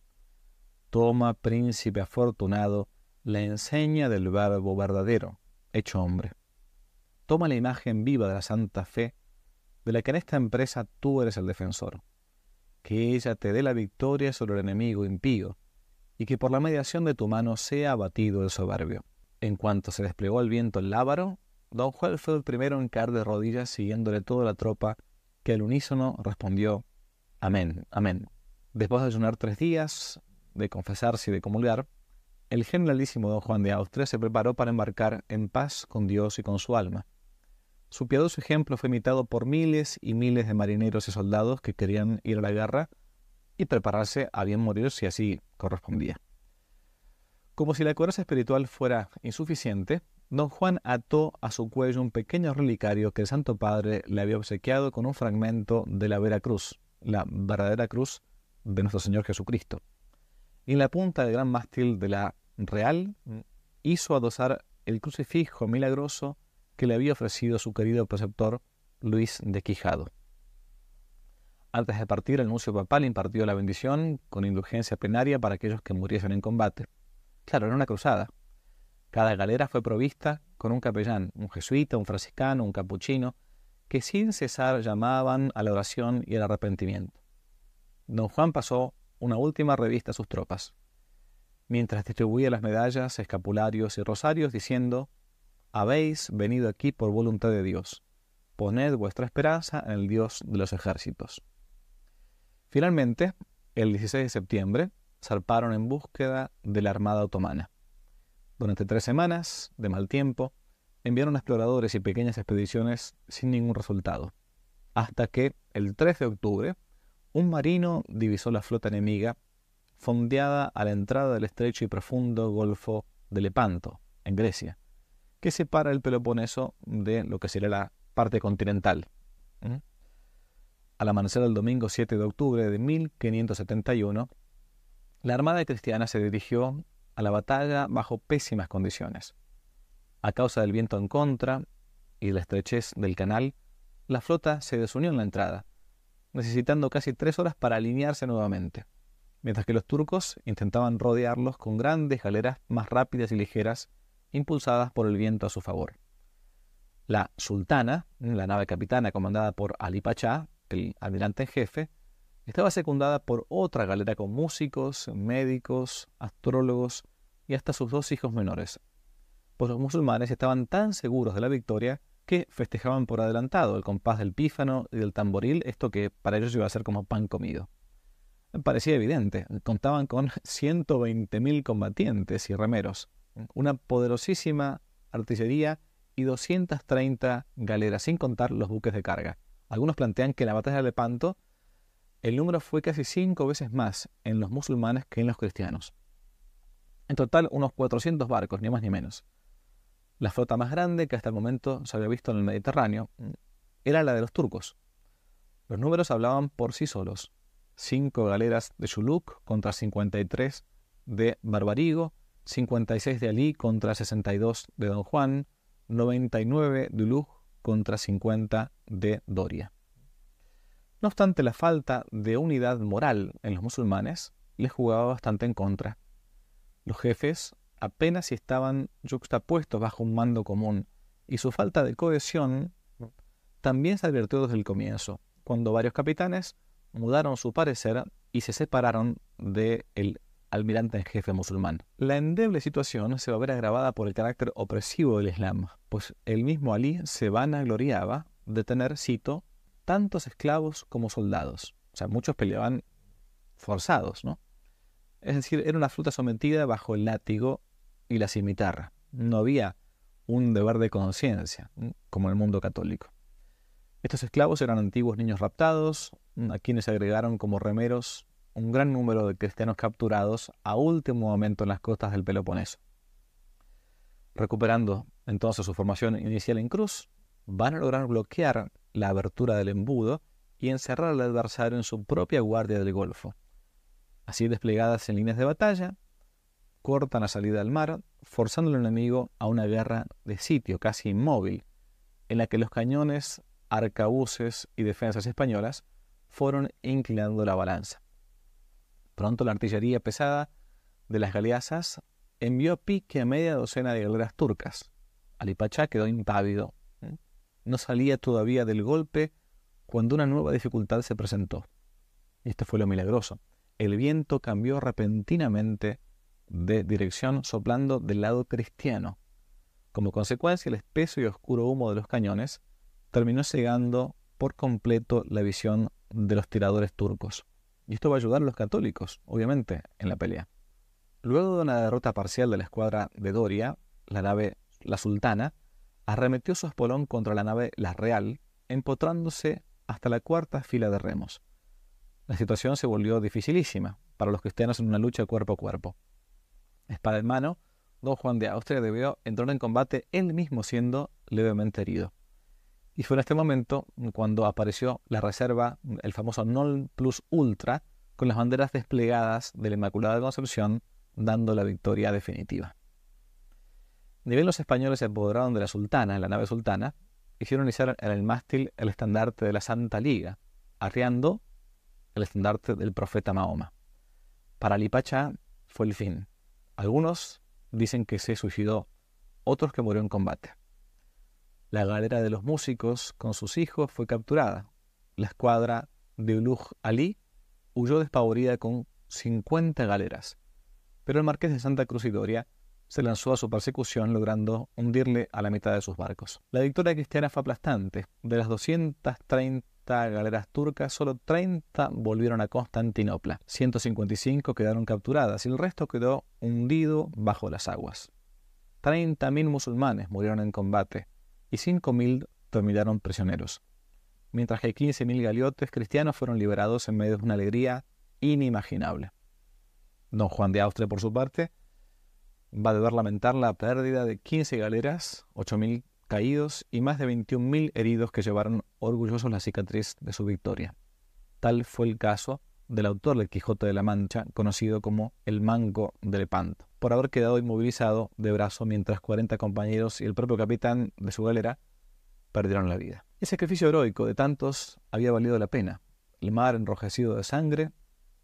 Toma, 0.91 1.33
príncipe 1.33 1.99
afortunado, 1.99 2.87
la 3.25 3.41
enseña 3.41 4.07
del 4.07 4.29
verbo 4.29 4.77
verdadero, 4.77 5.41
hecho 5.73 6.01
hombre. 6.01 6.31
Toma 7.25 7.49
la 7.49 7.55
imagen 7.55 8.05
viva 8.05 8.29
de 8.29 8.35
la 8.35 8.41
Santa 8.41 8.85
Fe 8.85 9.13
de 9.85 9.91
la 9.91 10.01
que 10.01 10.11
en 10.11 10.17
esta 10.17 10.35
empresa 10.35 10.87
tú 10.99 11.21
eres 11.21 11.37
el 11.37 11.47
defensor. 11.47 12.01
Que 12.81 13.15
ella 13.15 13.35
te 13.35 13.53
dé 13.53 13.63
la 13.63 13.73
victoria 13.73 14.33
sobre 14.33 14.55
el 14.55 14.59
enemigo 14.61 15.05
impío, 15.05 15.57
y 16.17 16.25
que 16.25 16.37
por 16.37 16.51
la 16.51 16.59
mediación 16.59 17.05
de 17.05 17.13
tu 17.13 17.27
mano 17.27 17.55
sea 17.57 17.91
abatido 17.91 18.43
el 18.43 18.49
soberbio. 18.49 19.05
En 19.41 19.55
cuanto 19.55 19.91
se 19.91 20.03
desplegó 20.03 20.41
el 20.41 20.49
viento 20.49 20.79
el 20.79 20.89
lábaro, 20.89 21.39
don 21.71 21.91
Juan 21.91 22.17
fue 22.17 22.35
el 22.35 22.43
primero 22.43 22.79
en 22.79 22.89
caer 22.89 23.11
de 23.11 23.23
rodillas 23.23 23.69
siguiéndole 23.69 24.21
toda 24.21 24.45
la 24.45 24.53
tropa, 24.53 24.97
que 25.43 25.53
al 25.53 25.61
unísono 25.61 26.15
respondió 26.23 26.83
Amén, 27.39 27.85
amén. 27.91 28.27
Después 28.73 29.01
de 29.01 29.07
ayunar 29.07 29.37
tres 29.37 29.57
días, 29.57 30.19
de 30.55 30.69
confesarse 30.69 31.29
y 31.29 31.33
de 31.33 31.41
comulgar, 31.41 31.87
el 32.49 32.63
generalísimo 32.63 33.29
don 33.29 33.41
Juan 33.41 33.61
de 33.61 33.71
Austria 33.71 34.05
se 34.05 34.17
preparó 34.17 34.53
para 34.53 34.71
embarcar 34.71 35.23
en 35.27 35.49
paz 35.49 35.85
con 35.85 36.07
Dios 36.07 36.39
y 36.39 36.43
con 36.43 36.59
su 36.59 36.75
alma. 36.75 37.05
Su 37.95 38.09
piadoso 38.09 38.41
ejemplo 38.41 38.75
fue 38.75 38.89
imitado 38.89 39.23
por 39.23 39.45
miles 39.45 39.97
y 40.01 40.15
miles 40.15 40.47
de 40.47 40.53
marineros 40.53 41.07
y 41.07 41.13
soldados 41.13 41.61
que 41.61 41.73
querían 41.73 42.19
ir 42.25 42.39
a 42.39 42.41
la 42.41 42.51
guerra 42.51 42.89
y 43.55 43.67
prepararse 43.67 44.27
a 44.33 44.43
bien 44.43 44.59
morir 44.59 44.91
si 44.91 45.05
así 45.05 45.39
correspondía. 45.55 46.19
Como 47.55 47.73
si 47.73 47.85
la 47.85 47.93
coraza 47.93 48.23
espiritual 48.23 48.67
fuera 48.67 49.09
insuficiente, 49.23 50.01
don 50.29 50.49
Juan 50.49 50.81
ató 50.83 51.31
a 51.39 51.51
su 51.51 51.69
cuello 51.69 52.01
un 52.01 52.11
pequeño 52.11 52.53
relicario 52.53 53.13
que 53.13 53.21
el 53.21 53.27
Santo 53.27 53.55
Padre 53.55 54.01
le 54.07 54.19
había 54.19 54.35
obsequiado 54.35 54.91
con 54.91 55.05
un 55.05 55.13
fragmento 55.13 55.85
de 55.87 56.09
la 56.09 56.19
Vera 56.19 56.41
Cruz, 56.41 56.77
la 56.99 57.23
verdadera 57.25 57.87
cruz 57.87 58.23
de 58.65 58.83
nuestro 58.83 58.99
Señor 58.99 59.23
Jesucristo. 59.23 59.81
Y 60.65 60.73
en 60.73 60.79
la 60.79 60.89
punta 60.89 61.23
del 61.23 61.31
gran 61.31 61.47
mástil 61.47 61.97
de 61.97 62.09
la 62.09 62.35
Real 62.57 63.15
hizo 63.83 64.17
adosar 64.17 64.65
el 64.85 64.99
crucifijo 64.99 65.69
milagroso 65.69 66.37
que 66.75 66.87
le 66.87 66.95
había 66.95 67.13
ofrecido 67.13 67.59
su 67.59 67.73
querido 67.73 68.05
preceptor 68.05 68.61
Luis 68.99 69.39
de 69.43 69.61
Quijado. 69.61 70.11
Antes 71.71 71.99
de 71.99 72.07
partir, 72.07 72.39
el 72.39 72.47
nuncio 72.47 72.73
papal 72.73 73.03
impartió 73.03 73.45
la 73.45 73.53
bendición 73.53 74.21
con 74.29 74.45
indulgencia 74.45 74.97
plenaria 74.97 75.39
para 75.39 75.55
aquellos 75.55 75.81
que 75.81 75.93
muriesen 75.93 76.31
en 76.31 76.41
combate. 76.41 76.85
Claro, 77.43 77.67
era 77.67 77.75
una 77.75 77.85
cruzada. 77.85 78.29
Cada 79.11 79.35
galera 79.35 79.67
fue 79.67 79.81
provista 79.81 80.41
con 80.57 80.71
un 80.71 80.79
capellán, 80.79 81.31
un 81.35 81.49
jesuita, 81.49 81.97
un 81.97 82.05
franciscano, 82.05 82.63
un 82.63 82.71
capuchino, 82.71 83.35
que 83.87 84.01
sin 84.01 84.33
cesar 84.33 84.81
llamaban 84.81 85.51
a 85.53 85.63
la 85.63 85.71
oración 85.71 86.23
y 86.25 86.35
al 86.35 86.43
arrepentimiento. 86.43 87.19
Don 88.07 88.29
Juan 88.29 88.51
pasó 88.51 88.93
una 89.19 89.37
última 89.37 89.75
revista 89.75 90.11
a 90.11 90.13
sus 90.13 90.27
tropas, 90.27 90.73
mientras 91.67 92.03
distribuía 92.05 92.49
las 92.49 92.61
medallas, 92.61 93.19
escapularios 93.19 93.97
y 93.97 94.03
rosarios, 94.03 94.51
diciendo 94.51 95.09
habéis 95.75 96.29
venido 96.31 96.69
aquí 96.69 96.93
por 96.93 97.11
voluntad 97.11 97.49
de 97.49 97.61
Dios. 97.61 98.01
Poned 98.55 98.95
vuestra 98.95 99.25
esperanza 99.25 99.83
en 99.85 99.91
el 99.91 100.07
Dios 100.07 100.41
de 100.45 100.57
los 100.57 100.71
ejércitos. 100.71 101.43
Finalmente, 102.69 103.33
el 103.75 103.91
16 103.91 104.23
de 104.23 104.29
septiembre, 104.29 104.91
zarparon 105.21 105.73
en 105.73 105.89
búsqueda 105.89 106.51
de 106.63 106.81
la 106.81 106.91
Armada 106.91 107.25
Otomana. 107.25 107.71
Durante 108.57 108.85
tres 108.85 109.03
semanas, 109.03 109.73
de 109.75 109.89
mal 109.89 110.07
tiempo, 110.07 110.53
enviaron 111.03 111.35
exploradores 111.35 111.93
y 111.93 111.99
pequeñas 111.99 112.37
expediciones 112.37 113.17
sin 113.27 113.51
ningún 113.51 113.75
resultado, 113.75 114.33
hasta 114.93 115.27
que, 115.27 115.57
el 115.73 115.97
3 115.97 116.19
de 116.19 116.25
octubre, 116.25 116.75
un 117.33 117.49
marino 117.49 118.05
divisó 118.07 118.49
la 118.49 118.61
flota 118.61 118.87
enemiga 118.87 119.35
fondeada 119.97 120.71
a 120.73 120.85
la 120.85 120.91
entrada 120.91 121.33
del 121.33 121.43
estrecho 121.43 121.83
y 121.83 121.89
profundo 121.89 122.49
Golfo 122.51 123.03
de 123.29 123.41
Lepanto, 123.41 123.99
en 124.23 124.37
Grecia, 124.37 124.77
que 125.45 125.51
separa 125.51 125.91
el 125.91 126.01
Peloponeso 126.01 126.73
de 126.87 127.23
lo 127.23 127.37
que 127.37 127.49
sería 127.49 127.69
la 127.69 127.91
parte 128.15 128.39
continental. 128.39 129.05
Al 130.97 131.07
amanecer 131.07 131.43
del 131.43 131.53
domingo 131.53 131.87
7 131.87 132.17
de 132.17 132.23
octubre 132.23 132.67
de 132.67 132.79
1571, 132.79 134.27
la 135.21 135.33
Armada 135.35 135.63
cristiana 135.63 136.07
se 136.07 136.17
dirigió 136.17 136.83
a 137.13 137.21
la 137.21 137.29
batalla 137.29 137.85
bajo 137.87 138.17
pésimas 138.17 138.67
condiciones. 138.67 139.35
A 140.23 140.31
causa 140.31 140.61
del 140.61 140.71
viento 140.71 140.97
en 140.97 141.07
contra 141.07 141.61
y 142.19 142.31
la 142.31 142.39
estrechez 142.39 142.93
del 142.95 143.15
canal, 143.15 143.53
la 144.07 144.21
flota 144.21 144.61
se 144.61 144.79
desunió 144.79 145.11
en 145.11 145.17
la 145.17 145.23
entrada, 145.23 145.67
necesitando 146.33 146.89
casi 146.89 147.13
tres 147.13 147.37
horas 147.37 147.53
para 147.53 147.75
alinearse 147.75 148.25
nuevamente, 148.25 148.87
mientras 149.43 149.67
que 149.67 149.73
los 149.73 149.85
turcos 149.85 150.39
intentaban 150.43 150.97
rodearlos 150.97 151.55
con 151.59 151.77
grandes 151.77 152.23
galeras 152.23 152.57
más 152.67 152.89
rápidas 152.89 153.31
y 153.31 153.35
ligeras 153.35 153.89
impulsadas 154.31 154.91
por 154.91 155.07
el 155.07 155.17
viento 155.17 155.45
a 155.45 155.49
su 155.49 155.61
favor. 155.61 155.99
La 157.07 157.31
Sultana, 157.37 158.07
la 158.19 158.47
nave 158.47 158.65
capitana 158.65 159.11
comandada 159.11 159.51
por 159.51 159.75
Ali 159.79 160.01
Pachá, 160.01 160.47
el 160.69 160.95
almirante 160.99 161.43
en 161.43 161.47
jefe, 161.47 161.89
estaba 162.45 162.71
secundada 162.71 163.19
por 163.19 163.45
otra 163.49 163.85
galera 163.85 164.15
con 164.15 164.31
músicos, 164.31 165.09
médicos, 165.13 166.07
astrólogos 166.19 167.03
y 167.47 167.53
hasta 167.55 167.73
sus 167.73 167.91
dos 167.91 168.11
hijos 168.11 168.31
menores. 168.33 168.79
Pues 169.57 169.69
los 169.69 169.79
musulmanes 169.79 170.31
estaban 170.31 170.67
tan 170.67 170.93
seguros 170.93 171.33
de 171.33 171.41
la 171.41 171.47
victoria 171.47 172.01
que 172.25 172.47
festejaban 172.49 173.05
por 173.05 173.21
adelantado 173.21 173.77
el 173.77 173.83
compás 173.83 174.17
del 174.17 174.33
pífano 174.33 174.87
y 174.91 174.97
del 174.97 175.13
tamboril, 175.13 175.61
esto 175.65 175.91
que 175.91 176.09
para 176.09 176.37
ellos 176.37 176.55
iba 176.55 176.65
a 176.65 176.69
ser 176.69 176.83
como 176.83 177.03
pan 177.03 177.27
comido. 177.27 177.69
Parecía 178.63 178.95
evidente, 178.95 179.45
contaban 179.63 180.07
con 180.07 180.29
120.000 180.29 181.63
combatientes 181.63 182.49
y 182.49 182.55
remeros, 182.55 183.09
una 183.53 183.73
poderosísima 183.75 184.81
artillería 185.11 185.79
y 186.15 186.23
230 186.23 187.47
galeras, 187.55 188.03
sin 188.03 188.17
contar 188.17 188.51
los 188.51 188.69
buques 188.69 188.93
de 188.93 189.03
carga. 189.03 189.37
Algunos 189.67 189.95
plantean 189.95 190.33
que 190.33 190.43
en 190.43 190.47
la 190.47 190.53
batalla 190.53 190.77
de 190.77 190.83
Lepanto 190.83 191.37
el 192.21 192.35
número 192.37 192.59
fue 192.59 192.81
casi 192.81 193.03
cinco 193.03 193.45
veces 193.45 193.71
más 193.71 194.09
en 194.23 194.39
los 194.39 194.49
musulmanes 194.49 195.05
que 195.05 195.21
en 195.21 195.27
los 195.27 195.37
cristianos. 195.37 195.93
En 197.07 197.15
total, 197.15 197.47
unos 197.51 197.71
400 197.73 198.27
barcos, 198.27 198.61
ni 198.61 198.69
más 198.69 198.81
ni 198.81 198.89
menos. 198.89 199.25
La 200.17 200.31
flota 200.31 200.57
más 200.57 200.71
grande 200.71 201.07
que 201.07 201.15
hasta 201.15 201.29
el 201.29 201.35
momento 201.35 201.85
se 201.85 201.97
había 201.97 202.09
visto 202.09 202.31
en 202.31 202.37
el 202.37 202.43
Mediterráneo 202.43 203.11
era 203.83 204.01
la 204.01 204.13
de 204.13 204.21
los 204.21 204.31
turcos. 204.31 204.75
Los 205.67 205.77
números 205.77 206.09
hablaban 206.09 206.49
por 206.49 206.73
sí 206.73 206.87
solos. 206.87 207.31
Cinco 207.75 208.25
galeras 208.25 208.73
de 208.77 208.87
Chuluk 208.87 209.43
contra 209.43 209.73
53 209.73 210.65
de 211.05 211.37
Barbarigo, 211.41 212.13
56 212.45 213.19
de 213.19 213.29
Ali 213.29 213.53
contra 213.53 213.95
62 213.95 214.67
de 214.77 214.87
Don 214.87 215.03
Juan, 215.03 215.47
99 215.87 216.89
de 216.91 217.03
Ulug 217.03 217.27
contra 217.61 217.97
50 217.97 218.71
de 218.87 219.21
Doria. 219.25 219.71
No 221.01 221.07
obstante, 221.07 221.43
la 221.43 221.53
falta 221.53 222.05
de 222.11 222.37
unidad 222.37 222.79
moral 222.79 223.33
en 223.43 223.55
los 223.55 223.63
musulmanes 223.63 224.33
les 224.57 224.71
jugaba 224.71 225.05
bastante 225.05 225.45
en 225.45 225.53
contra. 225.53 225.97
Los 226.83 226.97
jefes 226.99 227.55
apenas 227.79 228.27
si 228.27 228.35
estaban 228.35 228.89
juxtapuestos 229.07 229.81
bajo 229.81 230.03
un 230.03 230.15
mando 230.15 230.43
común, 230.43 230.87
y 231.27 231.39
su 231.39 231.51
falta 231.51 231.83
de 231.83 231.95
cohesión 231.95 232.73
también 233.61 233.97
se 233.97 234.07
advirtió 234.07 234.43
desde 234.43 234.57
el 234.57 234.63
comienzo, 234.63 235.19
cuando 235.43 235.73
varios 235.73 235.93
capitanes 235.93 236.55
mudaron 236.91 237.37
su 237.37 237.51
parecer 237.51 238.03
y 238.31 238.41
se 238.41 238.53
separaron 238.53 239.17
del 239.37 240.21
almirante 240.55 240.97
en 240.97 241.05
jefe 241.05 241.33
musulmán. 241.33 241.83
La 241.97 242.17
endeble 242.17 242.61
situación 242.61 243.19
se 243.19 243.31
va 243.31 243.37
a 243.37 243.39
ver 243.39 243.51
agravada 243.51 243.91
por 243.91 244.07
el 244.07 244.13
carácter 244.13 244.51
opresivo 244.55 245.17
del 245.17 245.29
Islam, 245.29 245.67
pues 245.89 246.15
el 246.25 246.43
mismo 246.43 246.73
Ali 246.73 246.99
se 247.03 247.29
vanagloriaba 247.29 248.25
de 248.45 248.63
tener, 248.63 248.97
cito, 248.97 249.43
tantos 249.85 250.27
esclavos 250.27 250.85
como 250.85 251.09
soldados. 251.09 251.75
O 251.93 251.97
sea, 251.97 252.07
muchos 252.07 252.35
peleaban 252.35 252.83
forzados, 253.55 254.23
¿no? 254.25 254.39
Es 255.21 255.35
decir, 255.35 255.63
era 255.65 255.77
una 255.77 255.89
fruta 255.89 256.11
sometida 256.11 256.65
bajo 256.65 256.95
el 256.95 257.05
látigo 257.05 257.61
y 258.09 258.17
la 258.17 258.27
cimitarra. 258.27 258.93
No 259.11 259.37
había 259.37 259.75
un 260.27 260.53
deber 260.53 260.77
de 260.79 260.89
conciencia, 260.89 261.71
como 262.09 262.27
en 262.27 262.31
el 262.31 262.35
mundo 262.35 262.61
católico. 262.61 263.11
Estos 264.03 264.23
esclavos 264.23 264.61
eran 264.61 264.77
antiguos 264.77 265.17
niños 265.17 265.39
raptados, 265.39 266.11
a 266.49 266.59
quienes 266.59 266.85
se 266.85 266.91
agregaron 266.91 267.37
como 267.37 267.59
remeros 267.59 268.27
un 268.55 268.71
gran 268.71 268.93
número 268.93 269.27
de 269.27 269.35
cristianos 269.35 269.75
capturados 269.75 270.51
a 270.63 270.75
último 270.75 271.27
momento 271.27 271.65
en 271.65 271.69
las 271.69 271.81
costas 271.81 272.13
del 272.13 272.23
Peloponeso. 272.23 272.79
Recuperando 274.33 275.05
entonces 275.25 275.65
su 275.65 275.73
formación 275.73 276.17
inicial 276.17 276.57
en 276.57 276.69
cruz, 276.69 277.09
van 277.45 277.75
a 277.75 277.79
lograr 277.79 278.07
bloquear 278.07 278.71
la 278.93 279.09
abertura 279.09 279.57
del 279.57 279.67
embudo 279.67 280.21
y 280.57 280.69
encerrar 280.69 281.11
al 281.11 281.21
adversario 281.21 281.77
en 281.77 281.83
su 281.83 282.05
propia 282.05 282.39
guardia 282.39 282.79
del 282.79 282.93
Golfo. 282.93 283.35
Así 284.25 284.47
desplegadas 284.47 285.09
en 285.09 285.17
líneas 285.17 285.37
de 285.37 285.45
batalla, 285.45 285.95
cortan 286.81 287.21
la 287.21 287.27
salida 287.27 287.59
al 287.59 287.71
mar, 287.71 287.99
forzando 288.23 288.71
al 288.71 288.77
enemigo 288.77 289.31
a 289.37 289.47
una 289.47 289.65
guerra 289.65 290.05
de 290.23 290.37
sitio 290.37 290.79
casi 290.79 291.09
inmóvil, 291.09 291.65
en 292.29 292.37
la 292.37 292.47
que 292.47 292.57
los 292.57 292.69
cañones, 292.69 293.41
arcabuces 293.67 294.69
y 294.77 294.83
defensas 294.83 295.25
españolas 295.25 295.83
fueron 296.29 296.69
inclinando 296.81 297.43
la 297.43 297.55
balanza. 297.55 298.04
Pronto 299.15 299.43
la 299.43 299.51
artillería 299.51 299.99
pesada 299.99 300.49
de 301.07 301.19
las 301.19 301.33
galeazas 301.33 302.01
envió 302.39 302.77
pique 302.77 303.21
a 303.21 303.25
media 303.25 303.55
docena 303.55 303.93
de 303.93 304.03
galeras 304.03 304.35
turcas. 304.35 304.91
Alipachá 305.39 305.87
quedó 305.87 306.07
impávido. 306.07 306.73
No 307.63 307.77
salía 307.77 308.17
todavía 308.17 308.65
del 308.65 308.83
golpe 308.83 309.33
cuando 309.85 310.15
una 310.15 310.27
nueva 310.27 310.51
dificultad 310.51 311.01
se 311.01 311.15
presentó. 311.15 311.67
Y 312.43 312.49
esto 312.49 312.65
fue 312.65 312.77
lo 312.77 312.87
milagroso 312.87 313.39
el 313.77 313.97
viento 313.97 314.39
cambió 314.39 314.79
repentinamente 314.79 315.99
de 316.47 316.83
dirección 316.83 317.43
soplando 317.43 317.99
del 317.99 318.21
lado 318.21 318.45
cristiano. 318.45 319.19
Como 319.91 320.11
consecuencia, 320.11 320.69
el 320.69 320.75
espeso 320.75 321.21
y 321.21 321.25
oscuro 321.25 321.65
humo 321.65 321.89
de 321.89 321.95
los 321.95 322.07
cañones 322.07 322.61
terminó 323.11 323.43
cegando 323.43 324.15
por 324.37 324.55
completo 324.55 325.23
la 325.27 325.41
visión 325.41 325.89
de 326.09 326.35
los 326.35 326.47
tiradores 326.47 326.93
turcos. 326.93 327.45
Y 327.87 327.95
esto 327.95 328.09
va 328.09 328.15
a 328.15 328.19
ayudar 328.19 328.41
a 328.41 328.45
los 328.45 328.55
católicos, 328.55 329.21
obviamente, 329.25 329.81
en 329.99 330.09
la 330.09 330.15
pelea. 330.15 330.47
Luego 331.21 331.57
de 331.57 331.61
una 331.63 331.81
derrota 331.81 332.13
parcial 332.13 332.49
de 332.51 332.57
la 332.57 332.63
escuadra 332.63 333.09
de 333.15 333.31
Doria, 333.31 333.77
la 334.07 334.21
nave 334.21 334.57
La 334.81 334.97
Sultana 334.97 335.53
arremetió 336.05 336.55
su 336.55 336.67
espolón 336.67 337.05
contra 337.05 337.33
la 337.35 337.43
nave 337.43 337.71
La 337.75 337.93
Real, 337.93 338.39
empotrándose 338.67 339.63
hasta 339.87 340.09
la 340.09 340.19
cuarta 340.19 340.63
fila 340.63 340.89
de 340.89 340.99
remos 340.99 341.41
la 342.27 342.37
situación 342.37 342.75
se 342.75 342.87
volvió 342.87 343.21
dificilísima 343.21 343.99
para 344.17 344.31
los 344.31 344.41
cristianos 344.41 344.79
en 344.79 344.87
una 344.87 344.97
lucha 344.97 345.25
cuerpo 345.25 345.53
a 345.53 345.57
cuerpo. 345.57 345.95
Espada 346.87 347.19
en 347.19 347.25
mano, 347.25 347.59
don 348.01 348.15
Juan 348.15 348.39
de 348.39 348.47
Austria 348.47 348.81
debió 348.81 349.19
entrar 349.25 349.49
en 349.49 349.59
combate 349.59 350.07
él 350.11 350.33
mismo 350.33 350.63
siendo 350.63 351.11
levemente 351.27 351.81
herido. 351.81 352.13
Y 352.95 353.03
fue 353.03 353.15
en 353.15 353.19
este 353.19 353.35
momento 353.35 353.87
cuando 354.13 354.45
apareció 354.45 355.01
la 355.07 355.21
reserva, 355.21 355.79
el 356.01 356.13
famoso 356.13 356.45
Non 356.45 356.89
Plus 356.95 357.23
Ultra, 357.29 357.83
con 358.15 358.29
las 358.29 358.37
banderas 358.37 358.71
desplegadas 358.71 359.51
de 359.53 359.69
la 359.69 359.75
Inmaculada 359.75 360.21
Concepción, 360.21 360.81
dando 361.15 361.53
la 361.55 361.63
victoria 361.63 362.11
definitiva. 362.11 362.75
Ni 364.23 364.35
bien 364.35 364.45
los 364.45 364.59
españoles 364.59 364.99
se 364.99 365.05
apoderaron 365.05 365.53
de 365.53 365.59
la 365.59 365.67
Sultana, 365.67 366.17
la 366.17 366.29
nave 366.29 366.47
Sultana, 366.47 366.95
hicieron 367.37 367.67
izar 367.67 367.95
en 367.99 368.11
el 368.11 368.23
mástil 368.23 368.73
el 368.77 368.89
estandarte 368.89 369.45
de 369.45 369.53
la 369.53 369.61
Santa 369.61 369.99
Liga, 369.99 370.39
arriando 370.79 371.41
el 372.15 372.23
estandarte 372.23 372.75
del 372.75 372.93
profeta 372.93 373.33
Mahoma. 373.33 373.73
Para 374.57 374.77
Lipacha 374.77 375.33
fue 375.67 375.85
el 375.85 375.93
fin. 375.93 376.27
Algunos 376.77 377.41
dicen 377.71 378.05
que 378.05 378.19
se 378.19 378.35
suicidó, 378.37 378.87
otros 379.43 379.73
que 379.73 379.81
murió 379.81 380.01
en 380.01 380.09
combate. 380.09 380.55
La 381.71 381.83
galera 381.83 382.21
de 382.21 382.29
los 382.29 382.43
músicos 382.43 383.13
con 383.13 383.33
sus 383.33 383.57
hijos 383.57 383.91
fue 383.91 384.05
capturada. 384.05 384.69
La 385.15 385.25
escuadra 385.25 385.89
de 386.15 386.37
Ulugh 386.37 386.73
Ali 386.83 387.17
huyó 387.73 387.99
despavorida 387.99 388.57
con 388.57 388.87
50 389.07 389.85
galeras. 389.85 390.37
Pero 391.03 391.19
el 391.19 391.25
marqués 391.25 391.51
de 391.51 391.59
Santa 391.59 391.87
Cruz 391.87 392.05
y 392.05 392.11
Doria 392.11 392.47
se 392.87 393.01
lanzó 393.01 393.33
a 393.33 393.37
su 393.37 393.49
persecución 393.49 394.13
logrando 394.13 394.69
hundirle 394.75 395.27
a 395.31 395.41
la 395.41 395.49
mitad 395.49 395.73
de 395.73 395.81
sus 395.81 395.97
barcos. 395.97 396.39
La 396.51 396.61
victoria 396.61 396.93
cristiana 396.93 397.31
fue 397.31 397.41
aplastante. 397.41 398.05
De 398.21 398.37
las 398.37 398.47
230 398.47 400.09
galeras 400.09 400.47
turcas, 400.51 400.93
solo 400.93 401.15
30 401.25 401.89
volvieron 401.91 402.41
a 402.41 402.47
Constantinopla, 402.47 403.41
155 403.47 404.53
quedaron 404.53 404.85
capturadas 404.85 405.45
y 405.45 405.49
el 405.49 405.57
resto 405.57 405.87
quedó 405.87 406.25
hundido 406.39 407.09
bajo 407.17 407.49
las 407.49 407.67
aguas. 407.67 408.11
30.000 408.83 409.49
musulmanes 409.49 410.11
murieron 410.11 410.39
en 410.39 410.51
combate 410.51 411.07
y 411.55 411.57
5.000 411.57 412.27
terminaron 412.49 412.99
prisioneros, 412.99 413.61
mientras 414.31 414.59
que 414.59 414.75
15.000 414.75 415.23
galiotes 415.23 415.71
cristianos 415.71 416.15
fueron 416.15 416.37
liberados 416.37 416.87
en 416.89 416.97
medio 416.97 417.17
de 417.17 417.23
una 417.23 417.35
alegría 417.35 417.85
inimaginable. 418.19 419.11
Don 420.11 420.27
Juan 420.27 420.51
de 420.51 420.61
Austria, 420.61 420.87
por 420.87 420.99
su 420.99 421.11
parte, 421.13 421.51
va 422.53 422.71
a 422.71 422.73
deber 422.73 422.93
lamentar 422.93 423.35
la 423.35 423.53
pérdida 423.53 424.05
de 424.05 424.17
15 424.17 424.57
galeras, 424.57 425.25
8.000 425.33 425.83
caídos 426.07 426.65
y 426.71 426.81
más 426.81 426.99
de 426.99 427.07
21.000 427.07 427.71
heridos 427.73 428.11
que 428.11 428.21
llevaron 428.21 428.63
orgullosos 428.79 429.31
la 429.31 429.39
cicatriz 429.39 429.95
de 430.01 430.13
su 430.13 430.25
victoria. 430.25 430.75
Tal 431.39 431.65
fue 431.65 431.87
el 431.87 431.97
caso 431.97 432.41
del 432.67 432.85
autor 432.85 433.17
del 433.17 433.29
Quijote 433.29 433.65
de 433.65 433.73
la 433.73 433.83
Mancha, 433.83 434.25
conocido 434.33 434.81
como 434.81 435.13
el 435.25 435.41
Manco 435.41 435.93
de 436.01 436.17
Lepanto, 436.17 436.67
por 436.79 436.93
haber 436.93 437.09
quedado 437.09 437.37
inmovilizado 437.37 438.11
de 438.17 438.31
brazo 438.31 438.65
mientras 438.65 438.99
40 438.99 439.37
compañeros 439.37 440.01
y 440.01 440.05
el 440.05 440.15
propio 440.15 440.37
capitán 440.37 440.93
de 440.97 441.11
su 441.11 441.23
galera 441.23 441.59
perdieron 442.31 442.69
la 442.69 442.77
vida. 442.77 443.05
El 443.21 443.27
sacrificio 443.27 443.69
heroico 443.69 444.05
de 444.05 444.15
tantos 444.15 444.79
había 444.91 445.11
valido 445.11 445.39
la 445.39 445.47
pena. 445.47 445.81
El 446.21 446.31
mar 446.31 446.55
enrojecido 446.55 447.15
de 447.15 447.23
sangre 447.23 447.71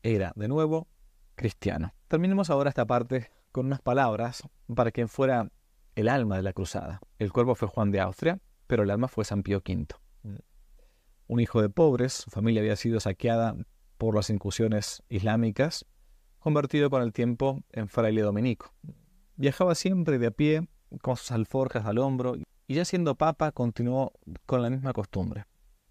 era, 0.04 0.34
de 0.36 0.48
nuevo, 0.48 0.88
cristiano. 1.36 1.94
Terminemos 2.08 2.50
ahora 2.50 2.70
esta 2.70 2.86
parte 2.86 3.30
con 3.52 3.68
unas 3.68 3.82
palabras 3.82 4.44
para 4.74 4.92
quien 4.92 5.08
fuera 5.08 5.52
el 5.96 6.10
alma 6.10 6.38
de 6.38 6.44
la 6.44 6.54
cruzada. 6.54 7.00
El 7.20 7.32
cuerpo 7.32 7.56
fue 7.56 7.68
Juan 7.68 7.92
de 7.92 8.00
Austria, 8.00 8.40
pero 8.68 8.84
el 8.84 8.90
alma 8.90 9.08
fue 9.08 9.26
San 9.26 9.44
Pío 9.44 9.62
V. 9.66 9.88
Un 11.28 11.40
hijo 11.40 11.62
de 11.62 11.70
pobres, 11.70 12.14
su 12.14 12.30
familia 12.30 12.62
había 12.62 12.76
sido 12.76 13.00
saqueada 13.00 13.56
por 14.02 14.16
las 14.16 14.32
incursiones 14.32 15.04
islámicas, 15.10 15.86
convertido 16.40 16.90
con 16.90 17.04
el 17.04 17.14
tiempo 17.14 17.62
en 17.70 17.88
fraile 17.88 18.24
dominico. 18.24 18.74
Viajaba 19.36 19.76
siempre 19.76 20.18
de 20.18 20.26
a 20.26 20.32
pie, 20.32 20.68
con 21.04 21.18
sus 21.18 21.30
alforjas 21.30 21.86
al 21.86 22.00
hombro, 22.00 22.34
y 22.66 22.74
ya 22.74 22.84
siendo 22.84 23.14
papa 23.14 23.52
continuó 23.52 24.14
con 24.48 24.64
la 24.64 24.72
misma 24.72 24.92
costumbre. 24.92 25.46